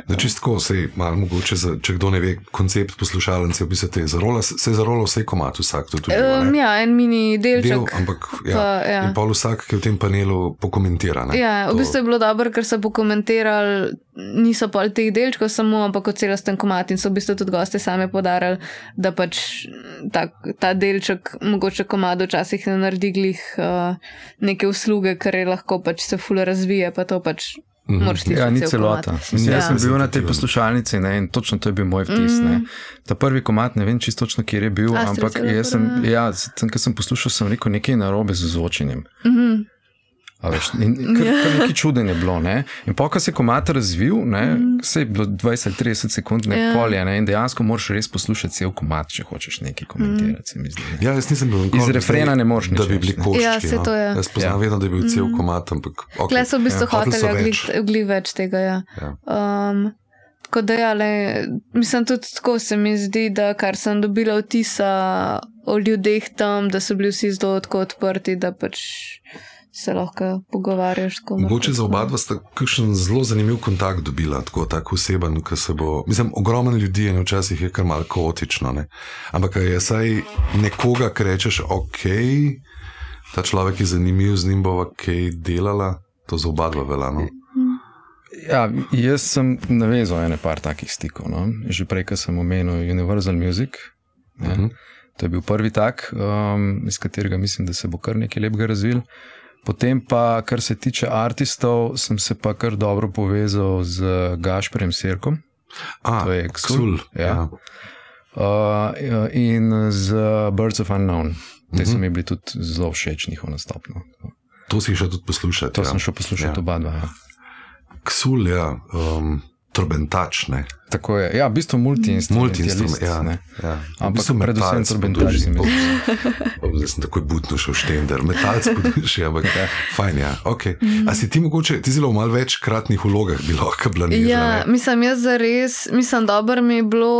Da 0.07 0.15
čistko, 0.15 0.59
se 0.59 0.89
malo 0.95 1.15
mogoče, 1.15 1.55
za, 1.55 1.75
če 1.81 1.93
kdo 1.93 2.09
ne 2.09 2.19
ve, 2.19 2.35
koncept 2.51 2.97
poslušalnice, 2.99 3.63
v 3.63 3.67
bistvu 3.67 3.89
te 3.89 3.99
je 3.99 4.07
zarola, 4.07 4.41
se 4.41 4.71
je 4.71 4.75
zarola 4.75 5.03
vse 5.03 5.25
komat, 5.25 5.59
vsak 5.59 5.89
to 5.91 5.97
tudi. 5.97 6.17
Um, 6.17 6.55
ja, 6.55 6.81
en 6.83 6.95
mini 6.95 7.37
delček. 7.37 7.71
Del, 7.71 7.85
ampak 7.97 8.27
ja, 8.45 8.55
pa, 8.55 8.65
ja. 8.85 9.03
in 9.07 9.13
pol 9.17 9.33
vsak, 9.33 9.65
ki 9.69 9.79
v 9.79 9.85
tem 9.87 9.97
panelu 9.97 10.55
pokomentira. 10.61 11.25
Ne? 11.25 11.39
Ja, 11.39 11.65
v 11.67 11.73
To- 11.73 11.79
bistvu 11.81 12.03
je 12.03 12.03
bilo 12.03 12.19
dobro, 12.21 12.51
ker 12.53 12.65
so 12.65 12.79
pokomentirali, 12.81 13.95
niso 14.15 14.69
pol 14.71 14.89
teh 14.95 15.11
delčkov 15.13 15.49
samo, 15.51 15.83
ampak 15.85 16.07
kot 16.09 16.19
celosten 16.21 16.57
komat 16.57 16.91
in 16.91 16.97
so 16.97 17.09
v 17.09 17.19
bistvu 17.19 17.35
tudi 17.35 17.51
gosti 17.51 17.79
sami 17.79 18.07
podarili, 18.11 18.57
da 18.95 19.11
pač 19.11 19.67
ta, 20.11 20.27
ta 20.59 20.73
delček 20.73 21.35
mogoče 21.41 21.83
komado 21.83 22.25
včasih 22.25 22.67
ne 22.67 22.77
naredi 22.77 23.11
glih 23.11 23.41
uh, 23.59 23.95
neke 24.39 24.67
usluge, 24.67 25.17
ker 25.19 25.35
je 25.35 25.45
lahko 25.51 25.81
pač 25.83 26.05
se 26.07 26.17
ful 26.17 26.39
razvije, 26.47 26.91
pa 26.95 27.03
to 27.03 27.19
pač 27.19 27.55
Mhm. 27.89 28.03
moraš 28.03 28.23
ti 28.23 28.33
Ja, 28.33 28.49
ni 28.49 28.61
celota. 28.61 29.11
Mislim, 29.31 29.53
Ja. 29.53 29.55
Jaz 29.55 29.67
sem 29.67 29.77
bil 29.77 29.97
na 29.97 30.07
tej 30.07 30.25
poslušalnici 30.25 30.99
ne, 30.99 31.17
in 31.17 31.27
točno 31.29 31.57
to 31.57 31.69
je 31.69 31.73
bil 31.73 31.85
moj 31.85 32.03
vtis. 32.03 32.41
Mm. 32.41 32.65
Ta 33.05 33.15
prvi 33.15 33.43
komat, 33.43 33.75
ne 33.75 33.85
vem 33.85 33.99
čisto 33.99 34.25
točno, 34.25 34.43
kje 34.43 34.63
je 34.63 34.69
bil, 34.69 34.97
Astrid 34.97 35.09
ampak 35.23 35.43
jaz 35.45 35.69
sem, 35.69 35.89
dobra. 35.89 36.09
ja, 36.09 36.33
sem, 36.33 36.69
sem 36.69 36.95
poslušal, 36.95 37.29
sem 37.29 37.47
rekel 37.47 37.71
nekaj 37.71 37.95
narobe 37.95 38.33
z 38.33 38.47
zvočenjem. 38.47 39.03
Mm 39.25 39.31
-hmm. 39.31 39.65
A 40.45 40.49
Veš, 40.49 40.67
in 40.77 40.93
kar, 41.11 41.25
kar 41.25 41.51
nekaj 41.55 41.73
čuden 41.73 42.07
je 42.07 42.15
bilo. 42.15 42.35
Ne? 42.39 42.55
In 42.85 42.93
pa, 42.93 43.07
ko 43.07 43.19
se 43.19 43.31
je 43.31 43.35
komat 43.35 43.69
razvil, 43.71 44.19
ne, 44.25 44.43
se 44.83 44.99
je 44.99 45.05
bilo 45.07 45.25
20-30 45.27 46.09
sekund 46.11 46.45
Mhm. 46.45 46.51
Ja. 46.51 46.67
nekoli, 46.67 46.99
ne, 47.01 47.17
in 47.17 47.25
dejansko 47.25 47.63
moraš 47.63 47.89
res 47.89 48.07
poslušati 48.07 48.53
cel 48.53 48.71
komat, 48.73 49.09
če 49.09 49.23
hočeš 49.23 49.61
nekaj 49.61 49.87
komentirati. 49.87 50.47
se 50.47 50.59
ne. 50.59 50.69
Ja, 51.01 51.13
jaz 51.13 51.29
nisem 51.29 51.49
bil 51.49 51.59
nikoli 51.59 51.81
Iz 51.81 51.89
refrena 51.89 52.35
ne 52.35 52.43
moreš 52.45 52.69
nič 52.69 52.79
Da 52.79 52.85
bi 52.85 52.99
bili 52.99 53.15
ne. 53.17 53.23
koščki. 53.23 53.43
Ja, 53.43 53.77
no. 53.77 53.83
to 53.83 53.93
je. 53.95 54.07
Jaz 54.13 54.27
poznam 54.29 54.51
Ja. 54.51 54.57
vedno, 54.57 54.77
da 54.77 54.85
je 54.85 54.89
bil 54.91 55.09
cel 55.09 55.27
komat, 55.31 55.71
ampak. 55.71 55.93
Okay. 56.15 56.29
Kle 56.29 56.45
so 56.45 56.57
v 56.57 56.63
bistvu 56.63 56.79
so 56.81 56.91
hoteli 56.93 57.51
glih 57.83 58.07
več 58.07 58.33
tega. 58.33 58.59
Ja. 58.59 58.77
Ja. 58.95 59.09
Um, 59.25 59.91
tako 60.43 60.61
da, 60.61 60.73
ja, 60.75 60.93
le, 60.93 61.09
mislim 61.73 62.05
tudi 62.05 62.27
tako 62.33 62.59
se 62.59 62.77
mi 62.77 62.97
zdi, 62.97 63.29
da 63.31 63.53
kar 63.55 63.75
sem 63.75 64.01
dobila 64.01 64.37
vtisa 64.37 64.89
o 65.65 65.79
ljudeh 65.79 66.29
tam, 66.35 66.69
da 66.69 66.79
so 66.79 66.93
bili 66.93 67.09
vsi 67.09 67.31
zelo 67.31 67.55
odprti, 67.73 68.35
da 68.35 68.51
pač 68.53 68.77
se 69.75 69.93
lahko 69.93 70.41
pogovarjaš. 70.51 71.15
s 71.15 71.19
komer 71.19 71.43
Mogoče 71.43 71.71
za 71.73 71.83
oba 71.83 72.05
dva 72.05 72.17
sta 72.17 72.35
kakšen 72.53 72.95
zelo 72.95 73.23
zanimiv 73.23 73.57
kontakt 73.57 73.99
dobila, 74.01 74.41
tako 74.41 74.65
tak 74.65 74.93
oseben, 74.93 75.41
ki 75.43 75.55
se 75.55 75.73
bo. 75.73 76.03
Mislim, 76.07 76.31
ogromen 76.35 76.77
ljudi 76.77 77.03
je, 77.03 77.09
in 77.09 77.19
včasih 77.19 77.61
je 77.61 77.69
kar 77.69 77.85
malo 77.85 78.03
kaotično. 78.03 78.71
Ne? 78.71 78.87
Ampak 79.31 79.55
je 79.55 79.81
saj 79.81 80.21
nekoga, 80.61 81.09
ki 81.13 81.23
rečeš, 81.23 81.61
ok, 81.69 81.99
ta 83.35 83.43
človek 83.43 83.79
je 83.79 83.85
zanimiv, 83.85 84.35
z 84.35 84.47
njim 84.47 84.63
bova 84.63 84.87
kaj 84.95 85.31
delala, 85.31 85.99
to 86.27 86.37
za 86.37 86.49
oba 86.49 86.69
dva 86.69 86.83
velano. 86.83 87.27
Ja, 88.47 88.69
jaz 88.91 89.21
sem 89.21 89.57
navezal 89.69 90.23
ene 90.23 90.37
par 90.37 90.59
takih 90.59 90.91
stikov. 90.91 91.27
No? 91.31 91.47
Že 91.67 91.85
prej, 91.85 92.03
ko 92.03 92.15
sem 92.15 92.39
omenil 92.39 92.87
Universal 92.91 93.35
Music. 93.35 93.75
Ne? 94.39 94.53
Mhm. 94.53 94.67
To 95.17 95.25
je 95.25 95.29
bil 95.29 95.41
prvi 95.41 95.71
tak, 95.71 96.11
um, 96.11 96.87
iz 96.87 96.97
katerega 96.99 97.37
mislim, 97.37 97.67
da 97.67 97.73
se 97.73 97.87
bo 97.87 97.97
kar 97.97 98.15
nekaj 98.15 98.43
lepega 98.43 98.65
razvil. 98.67 99.01
Potem 99.65 100.01
pa, 100.01 100.41
kar 100.45 100.61
se 100.61 100.75
tiče 100.75 101.07
artistov, 101.09 101.97
sem 101.97 102.19
se 102.19 102.35
pa 102.35 102.53
kar 102.53 102.75
dobro 102.77 103.11
povezal 103.11 103.83
z 103.83 104.05
Gašprem 104.37 104.91
Sirkom. 104.91 105.37
A, 106.01 106.23
To 106.23 106.31
je 106.31 106.49
Ksul, 106.53 106.99
ja. 107.15 107.25
Ja. 107.25 107.49
Uh, 108.35 109.27
in 109.31 109.71
z 109.91 110.15
Birds 110.53 110.79
of 110.79 110.89
Unknown. 110.89 111.33
Te 111.33 111.37
mm 111.71 111.79
-hmm. 111.79 111.91
so 111.91 111.97
mi 111.97 112.09
bili 112.09 112.23
tudi 112.23 112.41
zelo 112.55 112.91
všeč, 112.91 113.27
njihov 113.27 113.49
nastop. 113.49 113.87
No. 113.87 114.01
To 114.69 114.81
si 114.81 114.95
šel 114.95 115.09
tudi 115.09 115.23
poslušati. 115.27 115.73
To 115.73 115.81
ja. 115.81 115.85
sem 115.85 115.99
šel 115.99 116.13
poslušati 116.13 116.57
Ja. 116.57 116.59
oba 116.59 116.79
dva. 116.79 116.91
Ja. 116.91 117.09
Ksul, 118.03 118.47
ja, 118.47 118.79
um, 118.93 119.41
trobentač, 119.75 120.47
ne. 120.47 120.63
Tako 120.89 121.17
je, 121.17 121.31
ja, 121.37 121.47
v 121.47 121.57
bistvu 121.57 121.79
multi-instrumentalist. 121.81 122.79
Multi-instrument, 122.79 123.01
ja. 123.03 123.23
ne. 123.25 123.35
ja. 123.63 123.73
Ampak 123.99 124.21
bistvu 124.21 124.35
predvsem 124.39 124.83
trobentač 124.85 125.39
se 125.41 125.51
Zdaj 126.75 126.87
sem 126.87 127.03
takoj 127.03 127.23
butno 127.25 127.57
šel 127.59 127.75
štender, 127.75 128.23
metalc 128.23 128.69
poduši, 128.69 129.25
ampak 129.27 129.49
fajn, 129.97 130.21
ja. 130.21 130.31
Okay. 130.45 130.77
A 131.09 131.15
si 131.17 131.27
ti 131.29 131.41
mogoče, 131.43 131.81
ti 131.81 131.91
zelo 131.91 132.13
v 132.13 132.19
malo 132.21 132.37
večkratnih 132.37 133.01
vlogah 133.05 133.41
bi 133.43 133.57
lahko 133.57 133.91
bila 133.91 134.07
niža, 134.07 134.29
Ja, 134.29 134.45
ne? 134.61 134.71
mislim, 134.71 135.03
jaz 135.09 135.19
za 135.25 135.35
res, 135.41 135.87
mislim, 135.91 136.29
dobro 136.29 136.61
mi 136.61 136.79
je 136.79 136.83
bilo, 136.83 137.15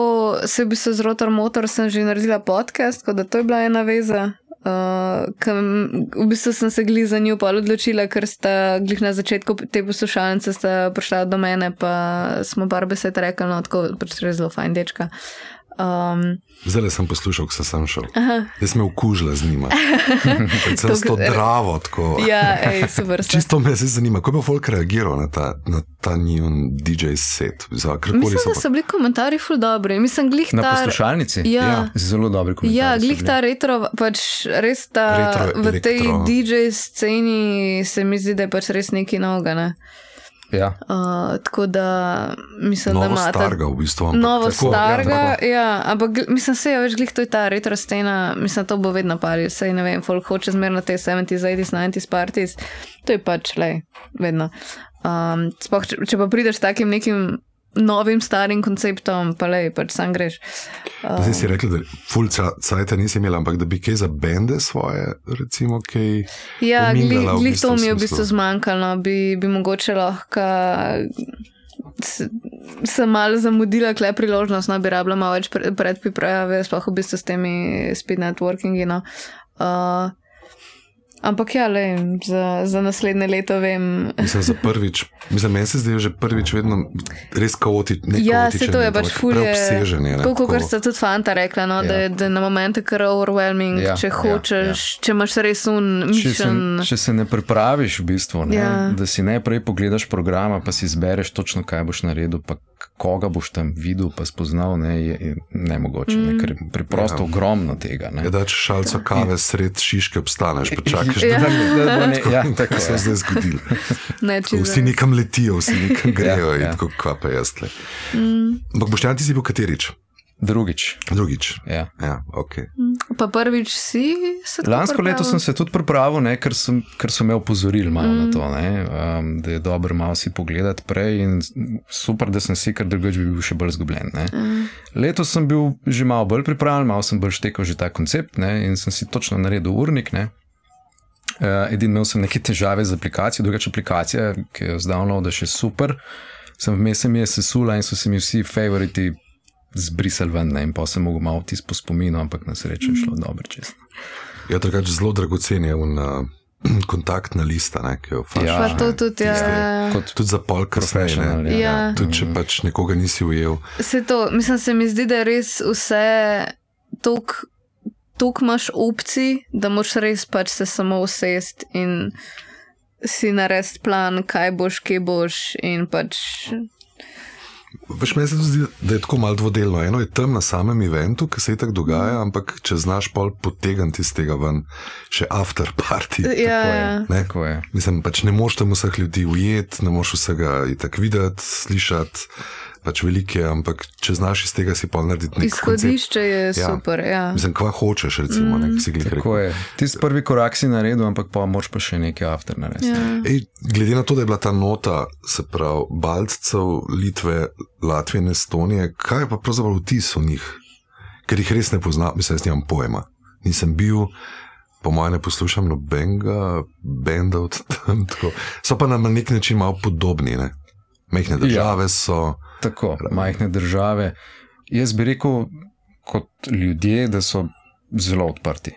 se 0.46 0.64
v 0.64 0.72
bistvu 0.72 0.94
z 0.94 1.00
Rotor 1.04 1.34
Motor 1.34 1.68
sem 1.68 1.90
že 1.90 2.06
naredila 2.06 2.40
podcast, 2.40 3.04
tako 3.04 3.18
da 3.18 3.24
to 3.24 3.42
je 3.42 3.44
bila 3.44 3.66
ena 3.66 3.82
veza. 3.82 4.32
Uh, 4.66 5.30
kam, 5.38 5.58
v 6.10 6.26
bistvu 6.26 6.50
sem 6.58 6.72
se 6.74 6.84
glih 6.84 7.06
za 7.06 7.20
njo 7.22 7.36
pa 7.38 7.52
odločila, 7.54 8.08
ker 8.10 8.26
sta 8.26 8.80
glih 8.82 9.04
na 9.06 9.12
začetku 9.14 9.54
te 9.70 9.84
poslušalnice 9.86 10.56
prišla 10.96 11.26
do 11.30 11.38
mene, 11.38 11.70
pa 11.70 11.94
smo 12.42 12.66
par 12.66 12.88
besed 12.90 13.14
rekli, 13.22 13.46
no, 13.46 13.60
tako 13.62 13.92
pač 14.02 14.18
res 14.26 14.40
zelo 14.40 14.50
fajn 14.50 14.74
dečka. 14.74 15.12
Um, 15.77 16.39
Zdaj 16.63 16.82
le 16.82 16.89
sem 16.89 17.03
poslušal, 17.03 17.46
ko 17.46 17.53
sem 17.53 17.65
sem 17.65 17.84
šel. 17.86 18.03
Jaz 18.55 18.70
sem 18.70 18.79
me 18.79 18.86
okužila 18.86 19.36
z 19.36 19.44
njima. 19.46 19.67
Predvsem 20.63 20.77
s 20.89 21.01
to 21.01 21.08
To- 21.08 21.15
dravo, 21.17 21.79
tako. 21.79 22.17
ja, 22.22 22.58
ej, 22.63 22.88
super. 22.88 23.20
sta. 23.20 23.32
Čisto 23.32 23.60
me 23.60 23.72
zdaj 23.72 23.88
zanima, 23.89 24.22
kako 24.22 24.38
je 24.38 24.44
folk 24.44 24.70
reagiral 24.70 25.17
na 25.17 25.27
ta, 25.27 25.53
na 25.65 25.82
ta 26.01 26.15
njun 26.15 26.53
DJ 26.74 27.05
set. 27.15 27.67
Za 27.72 27.89
karkoli 27.91 28.20
Mislim, 28.20 28.39
so 28.39 28.50
da 28.50 28.55
so 28.55 28.70
bili 28.70 28.84
komentarji 28.84 29.39
ful 29.39 29.58
dobri. 29.58 30.00
Mislim, 30.00 30.29
glih 30.29 30.53
Na 30.53 30.62
ta. 30.62 30.72
poslušalnici? 30.72 31.41
Ja. 31.46 31.63
Ja. 31.63 31.88
Zelo 31.96 32.29
dobri 32.29 32.55
komentarji. 32.55 32.77
Ja, 32.77 32.98
glih 32.98 33.24
ta 33.24 33.39
retro, 33.39 33.86
pač 33.98 34.20
res 34.46 34.88
ta 34.88 35.05
Retro, 35.17 35.62
v 35.62 35.82
tej 35.82 35.96
elektro. 35.98 36.24
DJ 36.25 36.72
sceni 36.72 37.41
se 37.86 38.03
mi 38.03 38.20
zdi, 38.20 38.34
da 38.34 38.44
je 38.44 38.50
pač 38.50 38.70
res 38.70 38.91
nekaj 38.91 39.20
novega. 39.20 39.53
Ne? 39.55 39.75
Ja. 40.52 40.68
Uh, 40.68 41.38
tako 41.44 41.66
da 41.66 42.30
mislim, 42.62 42.94
da 42.94 43.00
Novo 43.00 43.12
ima 43.14 43.32
ta 43.32 43.40
starga, 43.40 43.66
v 43.66 43.75
bistvu. 43.75 44.06
ampak 44.06 44.22
novo 44.22 44.50
tako, 44.50 44.70
starga. 44.70 45.12
Ja, 45.12 45.36
tako. 45.36 45.46
Ja, 45.46 45.82
ampak 45.86 46.10
mislim, 46.28 46.56
se 46.56 46.72
je 46.72 46.80
več 46.80 46.96
glih 46.96 47.12
to 47.12 47.22
je 47.22 47.30
ta 47.30 47.48
retro 47.48 47.75
scena, 47.75 48.36
mislim, 48.38 48.66
to 48.66 48.78
bo 48.78 48.92
vedno 48.92 49.18
pari. 49.18 49.50
Sej 49.50 49.74
ne 49.74 49.84
vem, 49.84 50.04
folk 50.06 50.28
hoče 50.28 50.52
zmerno 50.52 50.82
te 50.82 50.94
70s, 50.94 51.42
80s, 51.42 51.74
90s 51.74 52.10
parties. 52.10 52.56
To 53.06 53.18
je 53.18 53.24
pač 53.24 53.56
le, 53.58 53.82
vedno. 54.20 54.50
Um, 55.06 55.50
sploh, 55.62 55.86
če, 55.86 56.02
če 56.06 56.18
pa 56.18 56.30
prideš 56.32 56.62
takim 56.64 56.90
nekim 56.90 57.38
novim, 57.75 58.22
starim 58.22 58.62
konceptom, 58.63 59.34
pa 59.39 59.48
le, 59.51 59.70
pač 59.75 59.94
sam 59.96 60.13
greš. 60.15 60.39
Pa 61.01 61.17
Zdaj 61.22 61.36
si 61.38 61.50
rekla, 61.51 61.70
da 61.70 61.98
full 62.10 62.29
cajt 62.32 62.96
nisi 63.00 63.20
imela, 63.20 63.39
ampak 63.41 63.60
da 63.62 63.67
bi 63.70 63.79
kaj 63.82 64.00
za 64.03 64.08
bende 64.08 64.60
svoje, 64.63 65.08
recimo, 65.39 65.82
kaj. 65.86 66.25
Ja, 66.65 66.89
glih, 66.94 67.29
bistvu 67.44 67.70
to 67.70 67.75
mi 67.79 67.89
je 67.89 67.96
v 67.96 68.01
bistvu 68.05 68.27
zmanjkalo, 68.32 68.79
no. 68.82 69.03
bi, 69.03 69.36
bi 69.39 69.51
mogoče 69.51 69.96
lahko. 69.98 70.50
Sem 72.86 73.10
malo 73.10 73.39
zamudila, 73.39 73.94
kle 73.96 74.12
priložnost, 74.15 74.70
no 74.72 74.79
bi 74.84 74.91
rabila 74.91 75.15
malo 75.20 75.38
več 75.38 75.48
pre- 75.53 75.72
predpriprave, 75.75 76.63
sploh 76.67 76.91
v 76.91 76.98
bistvu 77.00 77.20
s 77.22 77.27
temi 77.27 77.55
speed 77.96 78.24
networkingi. 78.24 78.88
No. 78.89 79.01
Uh, 79.55 80.12
ampak 81.25 81.55
ja, 81.55 81.67
le, 81.67 81.84
za, 82.22 82.62
za 82.65 82.82
naslednje 82.82 83.27
leto 83.27 83.58
vem. 83.60 84.12
Mislim, 84.15 84.44
za 84.44 84.53
prvič, 84.53 85.05
mislim, 85.29 85.51
meni 85.51 85.65
se 85.65 85.79
zdi 85.79 86.00
že 86.00 86.10
prvič 86.12 86.53
vedno 86.53 86.91
res 87.34 87.55
kaotično. 87.55 88.15
Ja, 88.17 88.51
se 88.51 88.67
to 88.67 88.82
je 88.82 88.91
pač 88.91 89.10
fulje. 89.10 89.53
Kot 90.24 90.38
tako. 90.38 90.60
sta 90.60 90.79
tudi 90.79 90.98
fanta 90.98 91.34
rekla, 91.34 91.65
no, 91.65 91.75
Ja. 91.75 91.84
da, 91.84 91.94
je, 91.96 92.10
da 92.10 92.24
je 92.24 92.29
na 92.29 92.41
momente 92.41 92.84
kar 92.84 93.01
overwhelming, 93.03 93.82
Ja, 93.82 93.96
če 93.96 94.08
ja, 94.08 94.13
hočeš, 94.13 94.86
če 95.00 95.12
imaš 95.12 95.36
res 95.38 95.65
un 95.67 96.13
Če 96.13 96.34
se, 96.34 96.50
če 96.86 96.98
se 96.98 97.13
ne 97.13 97.25
pripraviš, 97.25 98.00
v 98.00 98.05
bistvu, 98.05 98.46
ne, 98.46 98.55
Ja. 98.55 98.70
da 98.91 99.05
si 99.05 99.24
najprej 99.24 99.60
pogledaš 99.62 100.05
programa, 100.05 100.62
pa 100.62 100.72
si 100.72 100.86
izbereš 100.86 101.32
točno, 101.32 101.63
kaj 101.63 101.84
boš 101.84 102.03
naredil, 102.03 102.39
pa 102.41 102.55
koga 102.98 103.30
boš 103.30 103.50
tam 103.50 103.74
videl, 103.77 104.10
pa 104.18 104.25
spoznal, 104.25 104.77
ne, 104.80 105.01
je, 105.01 105.18
je 105.22 105.36
nemogoče. 105.51 106.18
Ne, 106.18 106.39
ker 106.39 106.50
je 106.51 106.58
preprosto 106.72 107.15
Ja. 107.15 107.20
ja. 107.20 107.30
ogromno 107.30 107.75
tega. 107.75 108.10
Ne. 108.13 108.24
Ja, 108.24 108.30
da 108.30 108.46
če 108.46 108.56
šalco 108.56 109.01
kave 109.04 109.38
sred 109.38 109.80
šiške 109.80 110.20
obstaneš, 110.20 110.72
pa 110.75 110.82
čakaš, 110.82 111.24
Ja. 111.24 111.39
da 111.39 111.50
Da 111.75 112.00
bo 112.00 112.08
ne, 112.08 112.22
ja, 112.32 112.44
tako 112.58 112.80
se 112.80 112.92
je 112.92 112.98
zdaj 112.98 113.15
zgodilo? 113.15 113.60
Ne. 114.22 114.42
Vsi 114.42 114.82
nekam 114.82 115.13
letijo, 115.13 115.58
vsi 115.58 115.74
nekam 115.75 116.13
grejo 116.13 116.50
Ja, 116.50 116.56
in 116.56 116.62
ja. 116.62 116.72
tako, 116.72 116.89
kva 116.98 117.15
pa 117.22 117.30
jaz. 117.30 117.54
Mm. 118.13 118.63
Ampak 118.74 118.89
boš 118.89 119.01
ti 119.18 119.24
si 119.24 119.34
bil 119.34 119.44
katerič? 119.44 119.92
Drugič. 120.42 121.00
Drugič. 121.12 121.63
Ja. 121.63 121.88
Ja, 122.01 122.20
ok. 122.36 122.68
Pa 123.18 123.27
prvič 123.32 123.72
si 123.72 124.15
se 124.44 124.62
tako 124.62 124.72
Lansko 124.72 125.01
leto 125.01 125.24
pripravil? 125.24 125.32
sem 125.32 125.39
se 125.39 125.54
tudi 125.56 125.72
pripravil, 125.72 126.20
ne, 126.20 126.36
ker, 126.36 126.51
sem, 126.51 126.82
ker 127.00 127.12
so 127.12 127.24
me 127.24 127.34
opozorili 127.34 127.92
malo 127.92 128.12
mm. 128.12 128.18
na 128.20 128.25
to, 128.32 128.50
ne, 128.51 128.70
um, 128.84 129.30
da 129.42 129.51
je 129.51 129.60
dobro 129.60 129.96
malo 129.96 130.15
si 130.15 130.34
pogledati 130.36 130.84
prej 130.84 131.24
in 131.24 131.39
super, 131.88 132.30
da 132.30 132.44
sem 132.44 132.56
si, 132.56 132.75
ker 132.75 132.84
drugače 132.86 133.24
bi 133.24 133.32
bil 133.32 133.48
še 133.48 133.56
bolj 133.56 133.77
zgubljen. 133.80 134.12
Ne. 134.12 134.27
Mm. 134.34 134.68
Letos 135.00 135.32
sem 135.32 135.48
bil 135.48 135.80
že 135.88 136.04
malo 136.04 136.27
bolj 136.27 136.44
pripravljen, 136.51 136.92
malo 136.92 137.04
sem 137.04 137.20
bolj 137.20 137.39
štekal 137.39 137.65
že 137.65 137.80
ta 137.80 137.88
koncept 137.88 138.36
ne, 138.36 138.68
in 138.68 138.75
sem 138.75 138.92
si 138.92 139.08
točno 139.08 139.39
naredil 139.39 139.72
urnik. 139.72 140.12
Ne. 140.12 140.30
Uh, 141.39 141.72
Edin 141.72 141.96
imel 141.96 142.04
sem 142.08 142.20
neke 142.20 142.44
težave 142.44 142.84
z 142.84 143.00
aplikacijo, 143.00 143.48
drugače 143.48 143.72
aplikacija, 143.72 144.34
ki 144.51 144.75
jo 144.75 144.80
zdavno 144.84 145.24
da 145.24 145.32
še 145.32 145.48
super. 145.48 145.96
Sem 146.60 146.75
vmes 146.75 147.01
se 147.04 147.10
mi 147.12 147.20
je 147.24 147.27
sesula 147.39 147.75
in 147.80 147.84
so 147.84 147.96
se 147.96 148.12
mi 148.12 148.20
vsi 148.20 148.44
favoriti 148.44 149.13
zbrisali 149.75 150.32
ven, 150.32 150.53
ne, 150.55 150.63
in 150.63 150.74
pa 150.74 150.86
sem 150.88 151.03
mogel 151.03 151.22
malo 151.22 151.44
tisto 151.44 151.67
po 151.67 151.74
spominu, 151.75 152.20
ampak 152.20 152.48
na 152.48 152.55
srečo 152.55 152.91
je 152.91 153.03
šlo 153.03 153.15
dobro 153.17 153.44
čez. 153.48 153.74
Ja, 154.50 154.58
drugače 154.58 154.91
zelo 154.91 155.12
dragocen 155.12 155.65
je 155.65 155.75
un, 155.75 156.00
uh, 156.00 156.27
kontaktna 156.91 157.44
lista, 157.44 157.82
ne, 157.82 157.98
ki 158.01 158.13
jo 158.13 158.24
faš. 158.24 158.44
Ja, 158.44 158.58
Pa 158.58 158.77
to 158.77 158.91
tudi, 158.94 159.24
ja. 159.24 159.89
Kot 159.94 160.13
Tudi 160.13 160.29
za 160.29 160.39
pol 160.39 160.65
kasneje. 160.65 161.08
profesional. 161.08 161.44
ne. 161.44 161.60
Ja. 161.60 161.94
Tudi 161.98 162.13
če 162.13 162.29
pač 162.34 162.62
nekoga 162.63 162.96
nisi 162.96 163.25
ujel. 163.25 163.58
Se 163.79 164.03
to, 164.03 164.29
mislim, 164.32 164.58
se 164.60 164.74
mi 164.74 164.88
zdi, 164.89 165.05
da 165.05 165.15
je 165.15 165.24
res 165.24 165.62
vse 165.62 166.05
tok. 167.01 167.44
Tukaj 168.15 168.46
imaš 168.46 168.70
opcij, 168.74 169.41
da 169.51 169.67
moš 169.70 169.98
res 170.00 170.24
pač 170.25 170.48
se 170.50 170.65
samo 170.65 171.01
usest 171.03 171.65
in 171.75 172.13
si 173.03 173.32
narediti 173.36 173.82
plan, 173.84 174.22
kaj 174.24 174.53
boš, 174.55 174.79
kje 174.79 175.00
boš. 175.03 175.39
In 175.60 175.84
pač. 175.86 176.15
Veš, 177.89 178.15
meni 178.15 178.27
se 178.27 178.36
zdi, 178.36 178.65
da 178.82 178.96
je 178.96 179.01
tako 179.01 179.17
malo 179.17 179.36
dvodelno. 179.36 179.84
Eno 179.84 180.00
je 180.00 180.10
tam 180.10 180.34
na 180.34 180.41
samem 180.41 180.82
eventu, 180.82 181.27
ki 181.27 181.41
se 181.41 181.53
je 181.53 181.62
tako 181.62 181.72
dogaja, 181.72 182.22
ampak 182.22 182.58
če 182.62 182.77
znaš 182.82 183.12
pol 183.13 183.32
potegniti 183.32 184.01
iz 184.01 184.13
tega 184.15 184.36
ven, 184.39 184.63
še 185.13 185.27
after 185.29 185.72
party. 185.77 186.25
Ja, 186.39 186.62
Tako 186.62 186.75
je. 186.75 187.00
Ne? 187.10 187.24
Tako 187.24 187.46
je. 187.46 187.55
Mislim, 187.74 188.01
pač 188.05 188.24
ne 188.24 188.34
moš 188.36 188.60
tam 188.62 188.75
vseh 188.75 189.00
ljudi 189.00 189.25
ujeti, 189.25 189.86
ne 189.86 189.94
moš 189.94 190.15
vsega 190.17 190.62
tako 190.82 191.01
videti, 191.01 191.44
slišati, 191.44 192.29
pač 192.86 193.01
velike, 193.01 193.42
ampak 193.44 193.84
če 193.98 194.13
znaš 194.13 194.44
iz 194.44 194.54
tega 194.54 194.74
si 194.74 194.88
pol 194.88 195.04
narediti 195.04 195.36
nek 195.36 195.50
koncept. 195.51 195.84
Izhodišče 195.84 196.22
je 196.22 196.42
Ja. 196.51 196.68
super. 196.68 197.01
Ja. 197.01 197.24
Mislim, 197.34 197.54
kva 197.54 197.72
hočeš, 197.72 198.20
recimo, 198.20 198.58
mm, 198.58 198.62
ne, 198.62 198.80
si 198.80 198.92
glih 198.92 199.04
Tako 199.06 199.15
rekel. 199.15 199.38
je. 199.39 199.50
Tisti 199.75 199.98
prvi 200.00 200.24
korak 200.24 200.56
si 200.56 200.68
naredil, 200.68 201.04
ampak 201.04 201.27
pa 201.27 201.46
moraš 201.46 201.68
pa 201.68 201.80
še 201.80 202.00
nekaj 202.00 202.27
after 202.27 202.58
narediti. 202.58 202.88
Ja. 202.88 203.01
Ej, 203.25 203.42
glede 203.68 203.96
na 203.96 204.04
to, 204.04 204.13
da 204.13 204.22
je 204.22 204.25
bila 204.25 204.38
ta 204.39 204.51
nota, 204.54 204.96
se 205.25 205.44
pravi, 205.44 205.65
Baltcev, 205.92 206.63
Litve, 206.92 207.48
Latvije 207.82 208.22
in 208.22 208.30
Estonije, 208.30 208.94
kaj 208.96 209.20
je 209.20 209.30
pa 209.30 209.38
pravzaprav 209.38 209.75
vtis 209.75 210.15
o 210.15 210.22
njih? 210.22 210.46
Ker 211.25 211.39
jih 211.39 211.51
res 211.51 211.72
ne 211.72 211.80
poznam, 211.80 212.13
mislim, 212.15 212.36
jaz 212.36 212.46
nimam 212.46 212.62
pojma. 212.63 213.04
Nisem 213.42 213.74
bil, 213.74 214.06
po 214.82 214.92
mojem, 214.92 215.13
ne 215.13 215.20
poslušam 215.20 215.65
nobenega 215.65 216.62
benda 216.80 217.39
od 217.39 217.58
tam. 217.65 218.06
Tako. 218.06 218.30
So 218.62 218.77
pa 218.77 218.88
nam 218.88 219.01
na 219.01 219.10
nek 219.10 219.30
način 219.30 219.58
malo 219.58 219.77
podobni. 219.77 220.36
Ne? 220.36 220.51
Mehne 221.16 221.38
države 221.38 221.90
so. 221.90 222.34
Tako, 222.62 222.98
majhne 223.12 223.48
države. 223.48 224.14
Jaz 224.72 224.94
bi 224.94 225.04
rekel, 225.04 225.46
kot 226.06 226.48
ljudje, 226.52 227.08
da 227.08 227.22
so 227.22 227.46
zelo 227.92 228.26
odprti. 228.26 228.76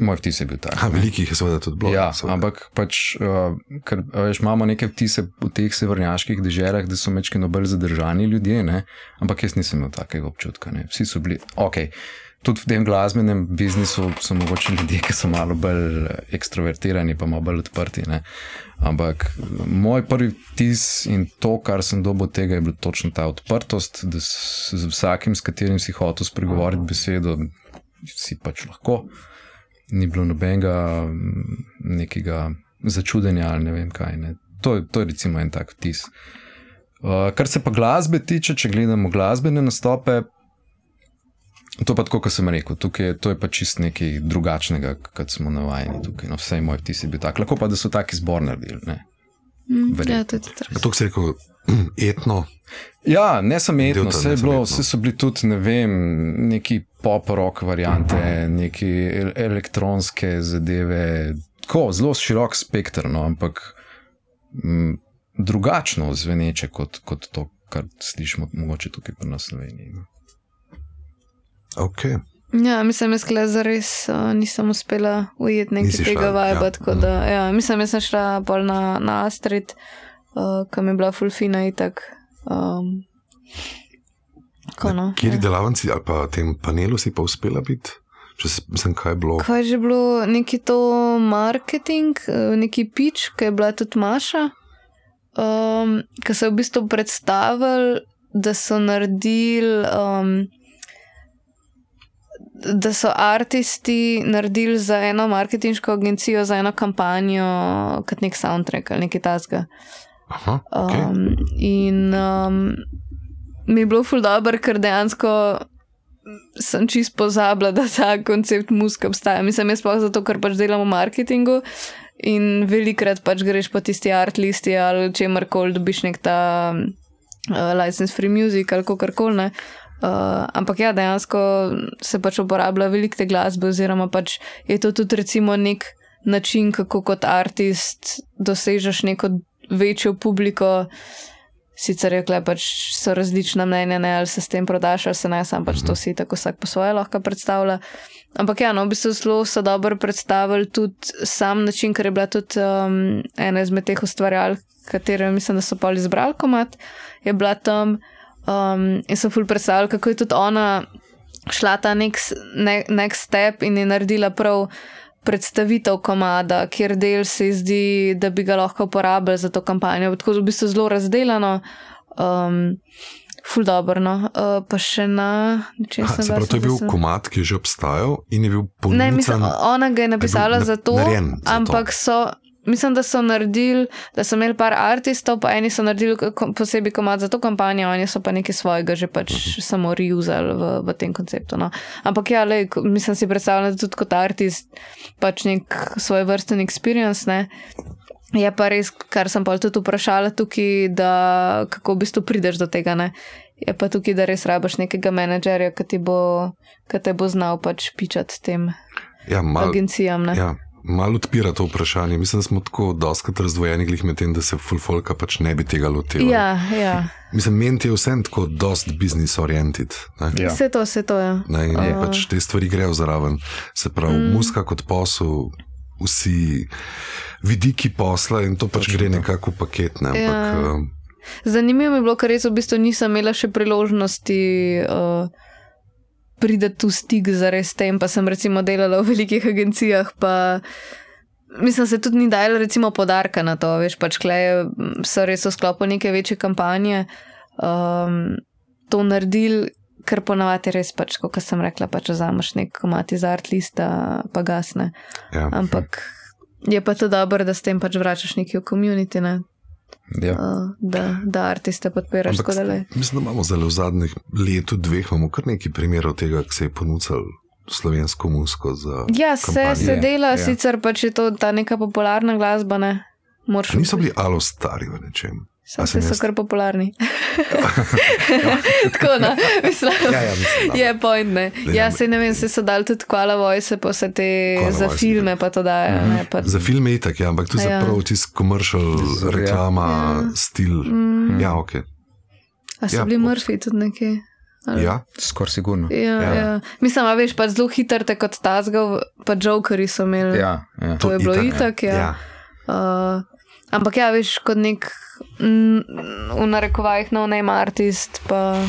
Moj 0.00 0.16
vtis 0.16 0.40
je 0.40 0.46
bil 0.48 0.58
tak. 0.62 0.80
Velikih 0.92 1.28
je 1.30 1.36
seveda 1.36 1.60
tudi 1.60 1.76
bilo. 1.80 1.92
Ja, 1.92 2.08
seveda. 2.16 2.38
ampak 2.38 2.62
pač, 2.76 3.16
uh, 3.20 3.58
ker 3.84 4.02
veš, 4.14 4.40
imamo 4.40 4.68
neke 4.68 4.88
vtise 4.88 5.26
v 5.42 5.50
teh 5.54 5.74
severnjaških 5.76 6.40
deželah, 6.44 6.88
da 6.88 6.96
so 6.96 7.12
mečki 7.12 7.40
bolj 7.40 7.70
zadržani 7.74 8.24
ljudje, 8.30 8.64
ne? 8.64 8.82
ampak 9.20 9.44
jaz 9.44 9.56
nisem 9.60 9.80
imel 9.80 9.92
takega 9.94 10.26
občutka. 10.30 10.72
Ne? 10.72 10.88
Vsi 10.90 11.06
so 11.08 11.20
bili 11.20 11.40
ok. 11.56 11.84
Tudi 12.40 12.62
v 12.64 12.68
tem 12.72 12.84
glasbenem 12.88 13.42
biznisu 13.52 14.06
so 14.24 14.34
mogoče 14.34 14.72
ljudje, 14.72 15.02
ki 15.04 15.12
so 15.12 15.28
malo 15.28 15.52
bolj 15.54 16.06
eh, 16.08 16.36
ekstrovertirani, 16.38 17.12
pa 17.20 17.28
malo 17.28 17.44
bolj 17.50 17.66
odprti. 17.66 18.06
Ne? 18.08 18.22
Ampak 18.80 19.26
moj 19.68 20.06
prvi 20.08 20.30
vtis 20.32 21.04
in 21.04 21.26
to, 21.28 21.58
kar 21.60 21.84
sem 21.84 22.00
dobil 22.02 22.30
od 22.30 22.32
tega, 22.32 22.56
je 22.56 22.64
bila 22.64 22.80
točno 22.80 23.12
ta 23.12 23.28
odprtost, 23.28 24.06
da 24.08 24.22
s, 24.24 24.72
z 24.72 24.88
vsakim, 24.88 25.36
s 25.36 25.44
katerim 25.44 25.76
si 25.78 25.92
hotel 25.92 26.24
spregovoriti 26.24 26.88
besedo, 26.88 27.36
si 28.08 28.40
pač 28.40 28.64
lahko 28.70 29.02
ni 29.90 30.06
bilo 30.06 30.24
nobenega 30.24 30.74
mm, 31.06 31.64
nekega 32.00 32.50
začudenja 32.84 33.50
ali 33.52 33.64
ne 33.64 33.72
vem 33.72 33.90
kaj. 33.90 34.16
Ne. 34.16 34.34
To, 34.64 34.80
to 34.80 35.02
je 35.02 35.12
recimo 35.12 35.40
en 35.40 35.50
tak 35.50 35.74
vtis. 35.76 36.04
Uh, 37.00 37.30
kar 37.34 37.48
se 37.48 37.62
pa 37.64 37.72
glasbe 37.72 38.20
tiče, 38.20 38.54
če 38.54 38.68
gledamo 38.68 39.08
glasbene 39.08 39.62
nastope, 39.64 40.22
To 41.84 41.94
pa 41.94 42.04
tako, 42.04 42.18
kot 42.20 42.32
sem 42.34 42.48
rekel, 42.52 42.76
tukaj, 42.76 43.14
to 43.24 43.30
je 43.32 43.36
pa 43.40 43.48
čist 43.48 43.78
nekaj 43.80 44.18
drugačnega, 44.26 44.96
kot 45.16 45.32
smo 45.32 45.52
navajeni 45.54 46.02
tukaj. 46.04 46.28
No, 46.28 46.36
vse 46.36 46.58
moj 46.60 46.80
vtis 46.82 47.04
je 47.04 47.08
bil 47.08 47.22
tak. 47.22 47.38
Lahko 47.40 47.56
pa, 47.56 47.70
da 47.70 47.78
so 47.78 47.88
taki 47.92 48.18
zbor 48.18 48.42
naredili. 48.44 48.80
Ne? 48.86 48.98
Mm, 49.70 49.94
Verjetno. 49.96 50.18
ja, 50.18 50.26
to 50.26 50.36
je 50.36 50.44
tudi 50.48 50.66
res. 50.66 50.82
To 50.82 50.92
si 50.92 51.06
rekel, 51.06 51.30
etno. 52.10 52.44
Ja, 53.04 53.40
ne 53.40 53.60
samo 53.60 53.82
etno, 53.82 54.02
tam 54.02 54.10
vse, 54.10 54.28
je 54.28 54.36
ne 54.36 54.42
bilo, 54.42 54.52
etno. 54.52 54.62
vse 54.62 54.82
so 54.84 54.96
bili 54.96 55.16
tudi, 55.16 55.46
ne 55.46 55.56
vem, 55.56 55.90
neki 56.48 56.80
pop-rock 57.02 57.62
variante, 57.62 58.48
neki 58.48 58.90
el- 58.90 59.32
elektronske 59.36 60.42
zadeve. 60.42 61.34
Tako, 61.66 61.92
zelo 61.92 62.14
širok 62.14 62.56
spektr, 62.56 63.08
no, 63.08 63.22
ampak 63.24 63.60
m, 64.64 64.98
drugačno 65.38 66.14
zveneče 66.14 66.68
kot, 66.68 66.98
kot 67.04 67.28
to, 67.32 67.48
kar 67.68 67.84
slišimo 68.00 68.48
mogoče 68.52 68.90
tukaj 68.90 69.14
pri 69.14 69.28
nas 69.28 69.46
v 69.46 69.48
Sloveniji. 69.48 69.92
no. 69.94 70.04
Okay. 71.76 72.18
Ja, 72.64 72.82
mislim, 72.82 73.12
jaz 73.12 73.24
kle 73.24 73.46
zares 73.46 74.08
uh, 74.08 74.34
nisem 74.34 74.70
uspela 74.70 75.26
ujeti 75.38 75.74
nekaj 75.74 76.04
tega 76.04 76.30
vajba. 76.30 76.70
ja. 76.86 76.94
Da, 76.94 77.12
ja, 77.24 77.52
mislim, 77.52 77.80
jaz 77.80 77.90
sem 77.90 78.00
šla 78.00 78.40
bolj 78.40 78.64
na, 78.66 78.98
na 78.98 79.24
Astrid, 79.26 79.72
uh, 79.76 80.09
kam 80.70 80.88
je 80.88 80.94
bila 80.94 81.12
fulfina 81.12 81.66
itak. 81.66 82.00
Um, 82.44 83.02
ko, 84.76 84.92
no, 84.92 85.12
Kjer 85.16 85.34
ja. 85.34 85.40
delavnici 85.40 85.90
ali 85.90 86.00
pa 86.00 86.26
tem 86.26 86.54
panelu 86.54 86.98
si 86.98 87.10
pa 87.10 87.22
uspela 87.22 87.60
biti? 87.60 87.90
Če 88.36 88.48
se- 88.48 88.62
mislim, 88.68 88.94
kaj 88.94 89.12
je 89.12 89.16
bilo? 89.16 89.38
Kaj 89.38 89.58
je 89.58 89.64
že 89.64 89.78
bilo, 89.78 89.98
neki 90.26 90.58
to 90.58 90.78
marketing, 91.20 92.16
eh, 92.26 92.56
neki 92.56 92.84
pič, 92.86 93.28
ki 93.36 93.44
je 93.44 93.52
bila 93.52 93.72
tudi 93.72 93.98
Maša, 93.98 94.46
um, 95.36 95.90
ki 96.24 96.34
so 96.34 96.48
v 96.48 96.54
bistvu 96.54 96.88
predstavili, 96.88 98.00
da 98.32 98.54
so 98.54 98.78
naredili. 98.78 99.84
Um, 99.86 100.48
Da 102.76 102.92
so 102.92 103.08
artisti 103.08 104.20
naredili 104.20 104.78
za 104.78 104.98
eno 105.00 105.28
marketinško 105.28 105.92
agencijo, 105.92 106.44
za 106.44 106.56
eno 106.56 106.72
kampanjo, 106.72 107.46
kot 108.02 108.20
nek 108.20 108.36
soundtrack 108.36 108.90
ali 108.90 109.00
nekaj 109.00 109.20
tasga. 109.20 109.62
Aha, 110.30 110.60
okay. 110.70 111.02
Um, 111.10 111.36
in 111.58 112.14
um, 112.14 112.76
mi 113.66 113.82
je 113.82 113.86
bilo 113.90 114.04
ful 114.06 114.22
dobro, 114.22 114.58
ker 114.62 114.78
dejansko 114.78 115.30
sem 116.60 116.86
čist 116.90 117.16
pozabila, 117.18 117.72
da 117.74 117.86
ta 117.90 118.12
koncept 118.22 118.70
muska 118.70 119.08
obstaja. 119.10 119.42
Mislim, 119.42 119.72
jaz 119.74 119.82
pa 119.82 119.96
zato, 120.02 120.22
ker 120.26 120.38
pač 120.42 120.58
delam 120.60 120.84
v 120.84 120.90
marketingu 120.92 121.60
in 122.20 122.66
velikrat 122.68 123.22
pač 123.24 123.42
greš 123.46 123.70
po 123.72 123.80
tisti 123.80 124.12
art 124.12 124.36
listi 124.36 124.74
ali 124.76 125.08
čemer 125.16 125.46
koli 125.48 125.72
dobiš 125.72 126.02
nek 126.04 126.18
ta 126.20 126.40
uh, 126.76 127.70
license 127.80 128.12
free 128.12 128.28
music 128.28 128.72
ali 128.72 128.84
kakorkoli. 128.84 129.36
ne. 129.36 129.50
Uh, 130.00 130.46
ampak 130.56 130.78
ja, 130.80 130.92
dejansko 130.96 131.40
se 132.00 132.20
pač 132.22 132.38
uporablja 132.40 132.88
veliko 132.88 133.18
te 133.20 133.26
glasbe, 133.28 133.68
oziroma 133.68 134.08
pač 134.08 134.38
je 134.68 134.78
to 134.80 134.92
tudi 134.96 135.18
recimo 135.20 135.56
nek 135.56 135.84
način, 136.24 136.72
kako 136.72 137.02
kot 137.02 137.24
artist 137.24 138.20
dosežeš 138.38 139.02
neko 139.08 139.40
večjo 139.70 140.14
publiko. 140.14 140.86
Sicer 141.80 142.12
je 142.12 142.24
kle 142.28 142.42
pač 142.44 142.64
so 142.92 143.14
različna 143.16 143.64
mnenja, 143.64 143.98
ne, 143.98 144.10
ali 144.18 144.28
se 144.28 144.42
s 144.44 144.50
tem 144.52 144.66
prodaš, 144.68 145.06
ali 145.06 145.16
se 145.16 145.28
ne, 145.32 145.38
sam 145.48 145.64
pač 145.64 145.80
to 145.86 145.94
si 145.96 146.12
tako 146.14 146.36
vsak 146.36 146.58
po 146.60 146.68
svoje 146.68 146.92
lahko 146.92 147.22
predstavlja. 147.24 147.78
Ampak 148.36 148.60
ja, 148.60 148.74
no, 148.76 148.84
v 148.84 148.92
bistvu 148.92 149.14
zelo 149.16 149.38
so 149.48 149.62
dobro 149.64 149.96
predstavili 149.96 150.68
tudi 150.68 151.14
sam 151.24 151.64
način, 151.64 151.94
ker 151.96 152.06
je 152.06 152.12
bila 152.14 152.26
tudi 152.30 152.60
um, 152.60 153.22
ena 153.38 153.64
izmed 153.64 153.88
teh 153.88 154.02
ustvarjalk, 154.02 154.60
katero 154.92 155.32
mislim, 155.32 155.56
da 155.56 155.64
so 155.64 155.78
pa 155.80 155.92
izbrali 155.96 156.36
komat, 156.36 156.76
je 157.24 157.32
bila 157.32 157.54
tam 157.54 157.96
um, 158.46 159.02
in 159.08 159.16
so 159.16 159.30
ful 159.30 159.48
predstavljali, 159.48 159.88
kako 159.88 160.12
je 160.12 160.20
tudi 160.22 160.34
ona 160.36 160.84
šla 161.50 161.76
ta 161.76 161.94
nek 161.94 162.18
ne, 162.54 162.84
next 162.88 163.24
step 163.26 163.62
in 163.62 163.78
je 163.78 163.86
naredila 163.86 164.30
prav 164.30 164.68
predstavitev 165.24 165.98
komada, 166.02 166.66
kjer 166.66 166.96
del 166.96 167.24
se 167.24 167.52
zdi, 167.52 168.14
da 168.16 168.30
bi 168.30 168.42
ga 168.42 168.56
lahko 168.56 168.84
uporabljali 168.84 169.38
za 169.38 169.48
to 169.48 169.60
kampanjo. 169.60 170.16
Tako 170.16 170.32
v 170.32 170.42
bistvu 170.42 170.68
zelo 170.68 170.88
razdeljeno. 170.88 171.60
Um, 172.16 172.76
Ful 173.46 173.64
dobro, 173.64 174.00
no. 174.00 174.28
uh, 174.28 174.60
pa 174.68 174.78
še 174.78 175.06
na 175.08 175.64
čem 175.88 176.04
Aha, 176.04 176.12
sem 176.14 176.24
se 176.24 176.32
pravi, 176.32 176.46
to 176.46 176.56
je 176.56 176.60
bil 176.60 176.76
sem... 176.76 176.88
komat, 176.88 177.28
ki 177.32 177.40
je 177.40 177.44
že 177.44 177.54
obstajal 177.56 178.18
in 178.30 178.44
je 178.44 178.50
bil 178.52 178.66
ponudil. 178.84 179.00
Ne, 179.00 179.08
mislim, 179.16 179.42
ona 179.64 179.88
ga 179.90 180.02
je 180.04 180.08
napisala 180.12 180.58
na- 180.60 180.64
za 180.68 180.76
to, 180.76 180.98
narejen 181.00 181.30
za 181.30 181.40
to. 181.40 181.50
ampak 181.56 181.92
so, 181.92 182.18
mislim, 182.64 182.94
da 182.94 183.02
so 183.02 183.22
naredili, 183.22 183.86
da 184.14 184.24
so 184.24 184.36
imeli 184.36 184.54
par 184.54 184.74
artistov, 184.74 185.40
pa 185.40 185.50
eni 185.50 185.70
so 185.70 185.82
naredili 185.82 186.16
posebej 186.56 186.92
komat 186.92 187.20
za 187.20 187.28
to 187.28 187.38
kampanjo, 187.38 187.88
oni 187.88 188.06
so 188.06 188.20
pa 188.20 188.32
nekaj 188.32 188.52
svojega 188.52 188.94
že 188.94 189.06
pač 189.06 189.32
Mhm. 189.32 189.60
samo 189.60 189.94
reusali 189.94 190.52
v, 190.52 190.82
v 190.82 190.92
tem 190.92 191.12
konceptu. 191.12 191.56
No. 191.56 191.70
Ampak 192.02 192.30
ja, 192.30 192.44
ko- 192.66 192.82
mislim 192.82 193.16
si 193.16 193.26
predstavljati 193.26 193.78
tudi 193.78 193.96
kot 193.96 194.12
artist, 194.12 194.68
pač 195.18 195.44
nek 195.44 195.64
svoj 195.96 196.24
vrsten 196.24 196.60
experience. 196.60 197.26
Ne. 197.26 197.48
Je 198.32 198.50
pa 198.50 198.68
res, 198.68 198.90
kar 198.90 199.28
sem 199.28 199.44
pa 199.44 199.58
tudi 199.58 199.80
vprašala 199.80 200.30
tukaj, 200.30 200.88
da 200.88 201.12
kako 201.68 201.94
v 201.94 201.98
bistvu 201.98 202.22
prideš 202.22 202.56
do 202.56 202.66
tega. 202.66 202.94
Ne? 202.94 203.10
Je 203.58 203.74
pa 203.74 203.88
tukaj, 203.88 204.14
da 204.14 204.24
res 204.24 204.46
rabaš 204.46 204.78
nekega 204.78 205.10
menedžerja, 205.10 205.74
ki 205.74 205.98
bo, 205.98 206.52
ki 206.86 206.98
te 206.98 207.12
bo 207.12 207.26
znal 207.26 207.58
pač 207.58 207.90
pičati 207.92 208.38
tem 208.40 208.70
ja, 209.26 209.42
mal, 209.42 209.68
agencijam. 209.68 210.22
Ne? 210.22 210.36
ja, 210.36 210.54
malo 210.82 211.16
odpira 211.16 211.52
to 211.52 211.64
vprašanje. 211.64 212.18
Mislim, 212.18 212.38
da 212.38 212.42
smo 212.42 212.60
tako 212.60 212.92
doskrat 212.92 213.40
razdvojeni 213.40 213.84
glih 213.84 214.04
med 214.04 214.16
tem, 214.16 214.32
da 214.32 214.42
se 214.42 214.56
fulfolka 214.58 215.14
pač 215.14 215.38
ne 215.38 215.54
bi 215.54 215.64
tega 215.64 215.88
lotevali. 215.88 216.30
Ja, 216.30 216.60
ja. 216.74 217.08
Mislim, 217.32 217.54
meni 217.54 217.78
je 217.84 217.92
vsem 217.92 218.22
tako 218.22 218.46
dost 218.46 218.88
business 219.00 219.38
oriented. 219.38 219.94
Ne? 220.20 220.32
Ja. 220.42 220.48
Vse 220.52 220.68
to, 220.68 220.82
vse 220.82 221.02
to 221.02 221.18
je. 221.18 221.40
Ne, 221.48 221.66
in 221.68 221.78
Ja. 221.78 222.00
pač 222.06 222.26
te 222.26 222.40
stvari 222.40 222.68
grejo 222.68 222.94
zraven. 222.94 223.38
Se 223.74 223.88
pravi, 223.88 224.18
mm. 224.18 224.32
muska 224.32 224.64
kot 224.64 224.82
posel, 224.88 225.50
vsi 226.00 226.68
vidiki 227.42 227.90
posla 227.90 228.42
in 228.42 228.56
to 228.56 228.68
pač 228.68 228.86
Točno 228.86 228.98
gre 228.98 229.08
nekako 229.08 229.50
v 229.50 229.54
paket. 229.58 230.00
Ne? 230.00 230.08
Ampak, 230.08 230.24
Ja. 230.24 230.60
ja. 230.60 230.78
Zanimivo 231.44 231.90
mi 231.90 231.96
je 231.96 232.02
bilo, 232.02 232.16
ker 232.16 232.28
res 232.32 232.44
v 232.44 232.50
bistvu 232.56 232.78
nisem 232.80 233.10
imela 233.12 233.32
še 233.36 233.50
priložnosti 233.52 234.40
uh, 234.88 235.28
priti 236.40 236.72
v 236.86 236.90
stik 236.90 237.28
z 237.28 237.52
res 237.52 237.74
tem, 237.76 237.98
pa 238.00 238.08
sem 238.08 238.26
recimo 238.28 238.64
delala 238.66 239.02
v 239.02 239.12
velikih 239.12 239.44
agencijah, 239.46 240.12
pa 240.18 240.60
mislim, 241.60 241.86
se 241.86 242.00
tudi 242.00 242.18
ni 242.18 242.28
dajala 242.28 242.58
recimo 242.58 242.90
podarka 242.90 243.42
na 243.42 243.56
to, 243.56 243.76
veš, 243.78 243.98
pač 244.00 244.18
kleje 244.22 244.70
so 245.04 245.26
res 245.28 245.46
v 245.46 245.52
sklopu 245.52 245.86
neke 245.86 246.12
večje 246.12 246.38
kampanje 246.40 247.04
um, 247.60 248.40
to 248.90 249.02
naredili. 249.04 249.70
Ker 250.00 250.22
ponavadi 250.24 250.72
res, 250.72 250.94
pač, 250.96 251.18
kot 251.20 251.36
sem 251.44 251.60
rekla, 251.60 251.84
pač 251.92 252.08
vzameš 252.08 252.54
nek 252.56 252.70
komat 252.72 253.12
iz 253.12 253.20
art 253.28 253.50
lista, 253.52 254.24
pa 254.32 254.40
gasne. 254.42 254.96
ja. 255.28 255.50
Ampak 255.52 256.00
je 256.64 256.80
pa 256.80 256.94
to 256.96 257.08
dobro, 257.12 257.44
da 257.44 257.52
s 257.52 257.60
tem 257.60 257.76
pač 257.80 258.00
vračaš 258.00 258.38
neki 258.40 258.58
v 258.58 258.64
komunity, 258.64 259.20
ne? 259.20 259.34
Ja. 260.22 260.32
uh, 260.32 260.70
da, 260.80 261.16
da 261.24 261.42
artiste 261.44 261.90
podpiraš. 261.90 262.36
Tako 262.36 262.52
da 262.52 262.62
lej. 262.62 262.84
mislim, 262.94 263.20
da 263.20 263.30
imamo 263.30 263.44
zdaj 263.44 263.58
v 263.58 263.70
zadnjih 263.70 264.14
letu, 264.46 264.76
dveh, 264.76 265.06
imamo 265.10 265.30
kar 265.30 265.46
nekaj 265.46 265.72
primerov 265.72 266.14
tega, 266.14 266.42
ki 266.42 266.54
se 266.54 266.64
je 266.64 266.70
ponudil 266.70 267.22
slovensko. 267.68 268.28
Za 268.74 269.06
Ja, 269.14 269.36
se, 269.36 269.46
kampanje. 269.46 269.76
se 269.76 269.96
dela, 269.96 270.28
ja. 270.28 270.38
sicer 270.38 270.80
pač 270.80 271.04
je 271.04 271.10
to 271.10 271.30
ta 271.30 271.52
neka 271.52 271.78
popularna 271.78 272.36
glasba, 272.36 272.78
ne? 272.78 273.04
Moraš 273.46 273.74
niso 273.74 273.96
bili 273.96 274.10
alo 274.16 274.40
stari 274.40 274.86
v 274.86 274.98
nečem. 275.06 275.46
Se 275.70 275.86
sem 275.86 276.02
so 276.02 276.14
kar 276.16 276.32
popularni. 276.34 276.92
Tako, 278.92 279.18
no, 279.20 279.28
mislim. 279.64 279.92
Ja, 280.04 280.20
ja, 280.20 280.30
mislim. 280.32 280.76
Je 280.76 280.98
point, 280.98 281.30
ne. 281.30 281.50
Ja, 281.66 281.72
ja, 281.74 281.90
se 281.90 282.08
ne 282.08 282.18
vem, 282.18 282.34
se 282.34 282.48
so 282.48 282.62
dali 282.62 282.84
tudi 282.84 283.04
Kuala 283.04 283.36
Voice, 283.36 283.76
pa 283.76 283.88
vse 283.90 284.08
te 284.10 284.26
Koala 284.58 284.72
za 284.72 284.86
Voice, 284.86 284.98
filme, 284.98 285.36
pa 285.36 285.50
to 285.50 285.62
dajo. 285.62 285.92
ne, 286.06 286.24
pa- 286.24 286.42
Za 286.44 286.60
film 286.60 286.86
je 286.86 286.94
itak, 286.94 287.20
ja, 287.20 287.28
ampak 287.28 287.48
tu 287.48 287.58
je 287.58 287.64
Ja. 287.64 287.80
prav 287.80 288.02
tisti 288.02 288.32
komercial, 288.34 288.82
Ja. 288.82 289.30
reklama, 289.30 289.86
Ja. 290.14 290.30
stil. 290.36 290.82
Mm. 290.84 291.40
Ja, 291.40 291.54
ok. 291.54 291.74
A 292.80 292.88
so 292.88 292.96
Ja, 292.96 293.04
bili 293.04 293.18
Murphy 293.18 293.58
tudi 293.58 293.76
neki? 293.78 294.20
Ali- 294.66 294.84
Ja, 294.84 295.00
Skoraj 295.18 295.50
sigurno. 295.50 295.88
Ja, 295.90 295.96
Ja. 295.96 296.22
ja. 296.24 296.34
ja. 296.34 296.60
Mislim, 296.80 297.04
a 297.04 297.14
veš, 297.14 297.32
pa 297.32 297.48
zelo 297.48 297.68
hitro 297.68 297.98
te 298.00 298.14
kot 298.14 298.36
tazgal, 298.38 298.98
pa 299.26 299.34
Jokeri 299.34 299.86
so 299.86 300.02
imeli. 300.02 300.38
Ja, 300.38 300.64
ja. 300.78 300.96
To 300.98 301.12
je 301.12 301.18
bilo 301.18 301.34
itak, 301.36 301.82
ja. 301.82 301.94
ja. 301.94 302.14
Uh, 302.66 303.22
ampak 303.70 303.96
ja, 303.96 304.10
veš, 304.14 304.38
kot 304.46 304.60
nek 304.60 304.90
mm, 305.38 305.80
v 306.36 306.46
narekovajih 306.50 307.12
no 307.16 307.26
name 307.30 307.52
artist. 307.52 308.22
Pa, 308.28 308.60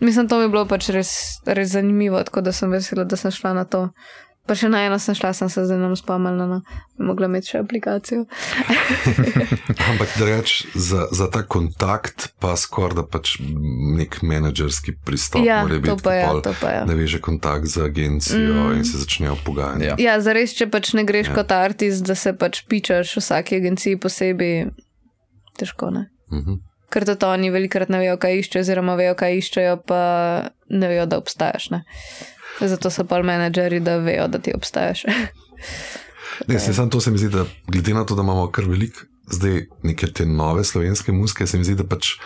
mislim, 0.00 0.28
to 0.28 0.38
mi 0.38 0.48
je 0.48 0.52
bilo 0.54 0.66
pač 0.68 0.90
res, 0.94 1.12
res 1.46 1.74
zanimivo, 1.74 2.22
tako 2.24 2.44
da 2.44 2.52
sem 2.52 2.72
vesela, 2.72 3.04
da 3.04 3.16
sem 3.16 3.34
šla 3.34 3.54
na 3.56 3.64
to. 3.64 3.88
Pa 4.42 4.54
še 4.54 4.66
na 4.66 4.80
eno 4.82 4.98
sem 4.98 5.14
šla, 5.14 5.30
sem 5.32 5.46
se 5.46 5.62
zdaj 5.62 5.78
nam 5.78 5.92
spomnila, 5.94 6.46
no, 6.46 6.56
bi 6.98 7.04
mogla 7.04 7.28
imeti 7.28 7.46
še 7.48 7.60
aplikacijo. 7.60 8.24
Ampak 9.88 10.08
drugač, 10.16 10.66
za, 10.74 11.06
za 11.08 11.26
ta 11.26 11.42
kontakt 11.42 12.34
pa 12.36 12.56
skoraj 12.56 12.96
da 12.96 13.04
pač 13.04 13.36
nek 13.92 14.18
menedžerski 14.20 14.96
pristop 14.98 15.42
Ja, 15.42 15.62
to 15.62 15.78
biti. 15.78 15.94
pa 16.00 16.12
je, 16.12 16.24
pol 16.26 16.40
to 16.40 16.54
pa 16.56 16.68
je. 16.70 16.80
Naveže 16.86 17.20
kontakt 17.20 17.66
z 17.66 17.76
agencijo 17.80 18.50
Mm. 18.64 18.76
in 18.76 18.84
se 18.84 18.98
začnejo 18.98 19.36
pogajati. 19.44 19.84
Ja. 19.84 19.94
Ja, 19.98 20.14
zares, 20.18 20.52
če 20.52 20.66
pač 20.66 20.92
ne 20.92 21.04
greš 21.04 21.28
Ja. 21.28 21.34
kot 21.34 21.52
artist, 21.52 22.02
da 22.02 22.14
se 22.14 22.32
pač 22.32 22.62
pičaš 22.64 23.16
vsaki 23.16 23.56
agenciji 23.56 23.96
posebej, 23.96 24.70
težko 25.54 25.90
ne. 25.90 26.08
Mhm. 26.32 26.58
ker 26.90 27.06
to 27.08 27.24
oni 27.24 27.48
velikrat 27.48 27.88
ne 27.88 27.96
vejo, 27.98 28.18
kaj 28.18 28.36
iščejo, 28.36 28.60
oziroma 28.60 28.94
vejo, 29.00 29.14
kaj 29.16 29.38
iščejo, 29.38 29.76
pa 29.86 30.00
ne 30.68 30.88
vejo, 30.88 31.06
da 31.06 31.16
obstajaš. 31.16 31.70
Ne? 31.70 31.84
Zato 32.60 32.90
so 32.90 33.04
pa 33.04 33.22
menedžeri, 33.22 33.80
da 33.80 33.96
vejo, 33.96 34.28
da 34.28 34.38
ti 34.38 34.52
obstajaš. 34.54 35.04
Ne, 36.48 36.58
se, 36.58 36.74
sam 36.74 36.90
to 36.90 37.00
se 37.00 37.10
mi 37.10 37.18
zdi, 37.18 37.28
da 37.28 37.44
glede 37.68 37.94
na 37.94 38.06
to, 38.06 38.14
da 38.14 38.22
imamo 38.22 38.46
kar 38.50 38.64
veliko 38.64 39.04
zdaj 39.26 39.66
neke 39.82 40.06
te 40.06 40.26
nove 40.26 40.64
slovenske 40.64 41.12
muske, 41.12 41.46
se 41.46 41.58
mi 41.58 41.64
zdi, 41.64 41.74
da 41.74 41.84
pač. 41.84 42.16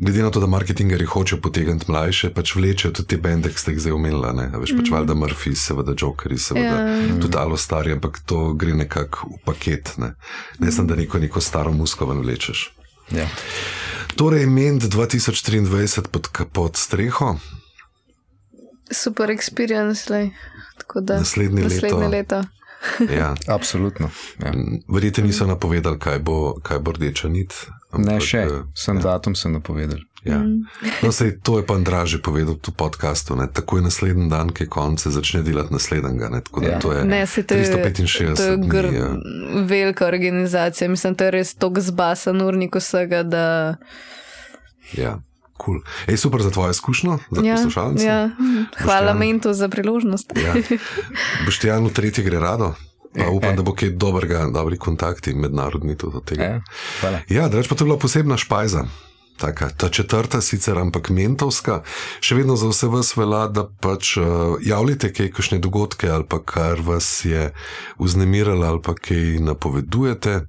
Glede 0.00 0.22
na 0.22 0.30
to, 0.30 0.40
da 0.40 0.46
marketingeri 0.46 1.04
hočejo 1.04 1.42
potegniti 1.44 1.90
mlajše, 1.92 2.30
pač 2.32 2.54
vlečejo 2.56 2.94
tudi 2.96 3.08
te 3.08 3.16
bende, 3.20 3.50
ki 3.52 3.60
ste 3.60 3.74
jih 3.74 3.82
zdaj 3.84 3.92
omenili. 3.92 4.46
Veš 4.62 4.72
pač 4.78 4.86
mm. 4.86 4.94
valjda 4.94 5.16
Murphy, 5.18 5.52
seveda 5.52 5.92
Jokeri, 5.92 6.38
seveda 6.40 6.78
yeah. 6.86 7.18
tudi 7.20 7.36
Alo 7.36 7.58
Stari, 7.60 7.92
ampak 7.92 8.22
to 8.24 8.54
gre 8.56 8.72
nekako 8.78 9.28
v 9.34 9.40
paket. 9.44 9.92
Ne, 10.00 10.14
ne 10.56 10.72
sem, 10.72 10.88
da 10.88 10.96
neko, 10.96 11.20
neko 11.20 11.42
staro 11.44 11.74
musko 11.76 12.08
ven 12.08 12.24
vlečeš. 12.24 12.70
Ja. 13.12 13.28
Torej, 14.16 14.48
Ment 14.48 14.88
2023 14.88 16.08
pod, 16.08 16.32
pod 16.48 16.80
streho. 16.80 17.34
Super 18.90 19.30
experience, 19.30 20.10
le. 20.12 20.30
Naslednje, 20.94 21.62
naslednje 21.62 22.08
leto. 22.08 22.36
leto. 22.36 22.48
Ja. 23.18 23.34
Absolutno. 23.46 24.10
Ja. 24.38 24.52
Verjete, 24.88 25.22
niso 25.22 25.46
napovedali, 25.46 25.98
kaj 25.98 26.18
bo, 26.18 26.54
kaj 26.62 26.78
bo 26.78 26.92
rdeča 26.92 27.28
nit. 27.28 27.54
Ampak, 27.90 28.12
ne, 28.12 28.20
še, 28.22 28.46
sem 28.74 28.96
ja. 28.96 29.02
datum 29.02 29.34
sem 29.34 29.52
napovedal. 29.52 29.98
Ja. 30.24 30.38
No, 31.02 31.12
sej, 31.12 31.40
to 31.42 31.58
je 31.58 31.64
pa 31.64 31.74
Andraž 31.80 32.20
povedal 32.20 32.60
v 32.60 32.72
podkastu. 32.76 33.34
Tako 33.52 33.80
je 33.80 33.82
naslednji 33.88 34.28
dan, 34.28 34.52
ki 34.52 34.68
konce 34.68 35.10
začne 35.10 35.40
delati 35.42 35.72
naslednjega. 35.72 36.28
Ne, 36.28 36.40
ja. 36.68 36.78
to 36.78 36.92
je 36.92 37.04
ne, 37.04 37.24
to 37.24 37.40
365. 37.56 38.36
To 38.36 38.44
je 38.44 38.56
gr, 38.68 38.88
dni, 38.88 39.00
ja. 39.00 39.08
velika 39.64 40.06
organizacija. 40.06 40.88
Mislim, 40.92 41.16
to 41.16 41.24
je 41.24 41.30
res 41.40 41.54
tako 41.56 41.80
zbasan 41.80 42.42
urnik 42.44 42.76
vsega. 42.76 43.24
Da... 43.24 43.76
Ja. 44.92 45.18
Cool. 45.60 45.80
Ej, 46.08 46.16
super 46.16 46.42
za 46.42 46.50
tvojo 46.50 46.70
izkušnjo, 46.70 47.18
za 47.30 47.42
ja, 47.44 47.54
poslušalce. 47.54 48.04
Ja. 48.04 48.30
Hvala 48.78 49.14
Mentu 49.14 49.52
za 49.52 49.68
priložnost. 49.68 50.32
ja. 50.46 50.54
Boš 51.44 51.58
ti 51.58 51.68
eno 51.68 51.90
tretje 51.90 52.24
gre 52.24 52.40
rado? 52.40 52.74
Pa 53.18 53.30
upam, 53.30 53.50
e, 53.50 53.52
e. 53.52 53.56
da 53.56 53.62
bo 53.62 53.74
kaj 53.74 53.90
dobrega, 53.90 54.46
dobri 54.54 54.78
kontakti 54.78 55.34
mednarodni 55.34 55.96
tudi 55.98 56.16
od 56.16 56.24
tega. 56.24 56.60
E, 57.02 57.22
ja, 57.28 57.48
dreč 57.48 57.68
pa 57.68 57.74
to 57.74 57.84
je 57.84 57.86
bila 57.90 57.98
posebna 57.98 58.36
špajza. 58.36 58.84
Taka, 59.40 59.70
ta 59.70 59.88
četrta, 59.88 60.40
sicer 60.44 60.78
ampak 60.78 61.08
mentovska, 61.10 61.80
še 62.20 62.36
vedno 62.36 62.58
za 62.60 62.68
vse 62.68 62.90
vas 62.92 63.14
velja, 63.16 63.46
da 63.48 63.64
pač 63.64 64.12
uh, 64.20 64.60
javljate 64.60 65.08
kaj, 65.16 65.30
kakšne 65.32 65.58
dogodke 65.64 66.10
ali 66.12 66.28
pa 66.28 66.42
kar 66.44 66.82
vas 66.84 67.08
je 67.24 67.48
vznemiralo 67.98 68.66
ali 68.68 68.82
pa 68.84 68.94
kaj 68.94 69.40
napovedujete. 69.40 70.42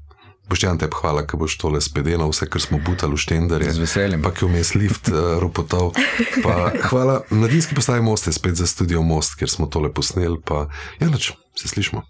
Boštjan, 0.51 0.81
te 0.81 0.89
hvala, 0.91 1.23
ker 1.23 1.39
boš 1.39 1.55
tole 1.61 1.79
spedeno, 1.79 2.27
vse, 2.27 2.43
kar 2.51 2.59
smo 2.59 2.81
butali 2.83 3.15
v 3.15 3.23
štenderje. 3.23 3.71
Z 3.71 3.83
veseljem. 3.85 4.19
Pa 4.19 4.33
ki 4.35 4.49
vmes 4.49 4.73
lift 4.75 5.07
uh, 5.07 5.39
ropotov. 5.39 5.95
Pa, 6.43 6.73
hvala, 6.91 7.21
na 7.31 7.47
Dinski 7.47 7.77
postaji 7.77 8.03
most 8.03 8.27
spet 8.35 8.59
za 8.59 8.67
studio 8.67 8.99
Most, 8.99 9.39
kjer 9.39 9.47
smo 9.47 9.71
tole 9.71 9.93
posneli. 9.95 10.41
Pa, 10.43 10.65
ja, 10.99 11.07
nač, 11.07 11.31
se 11.55 11.71
slišmo. 11.71 12.03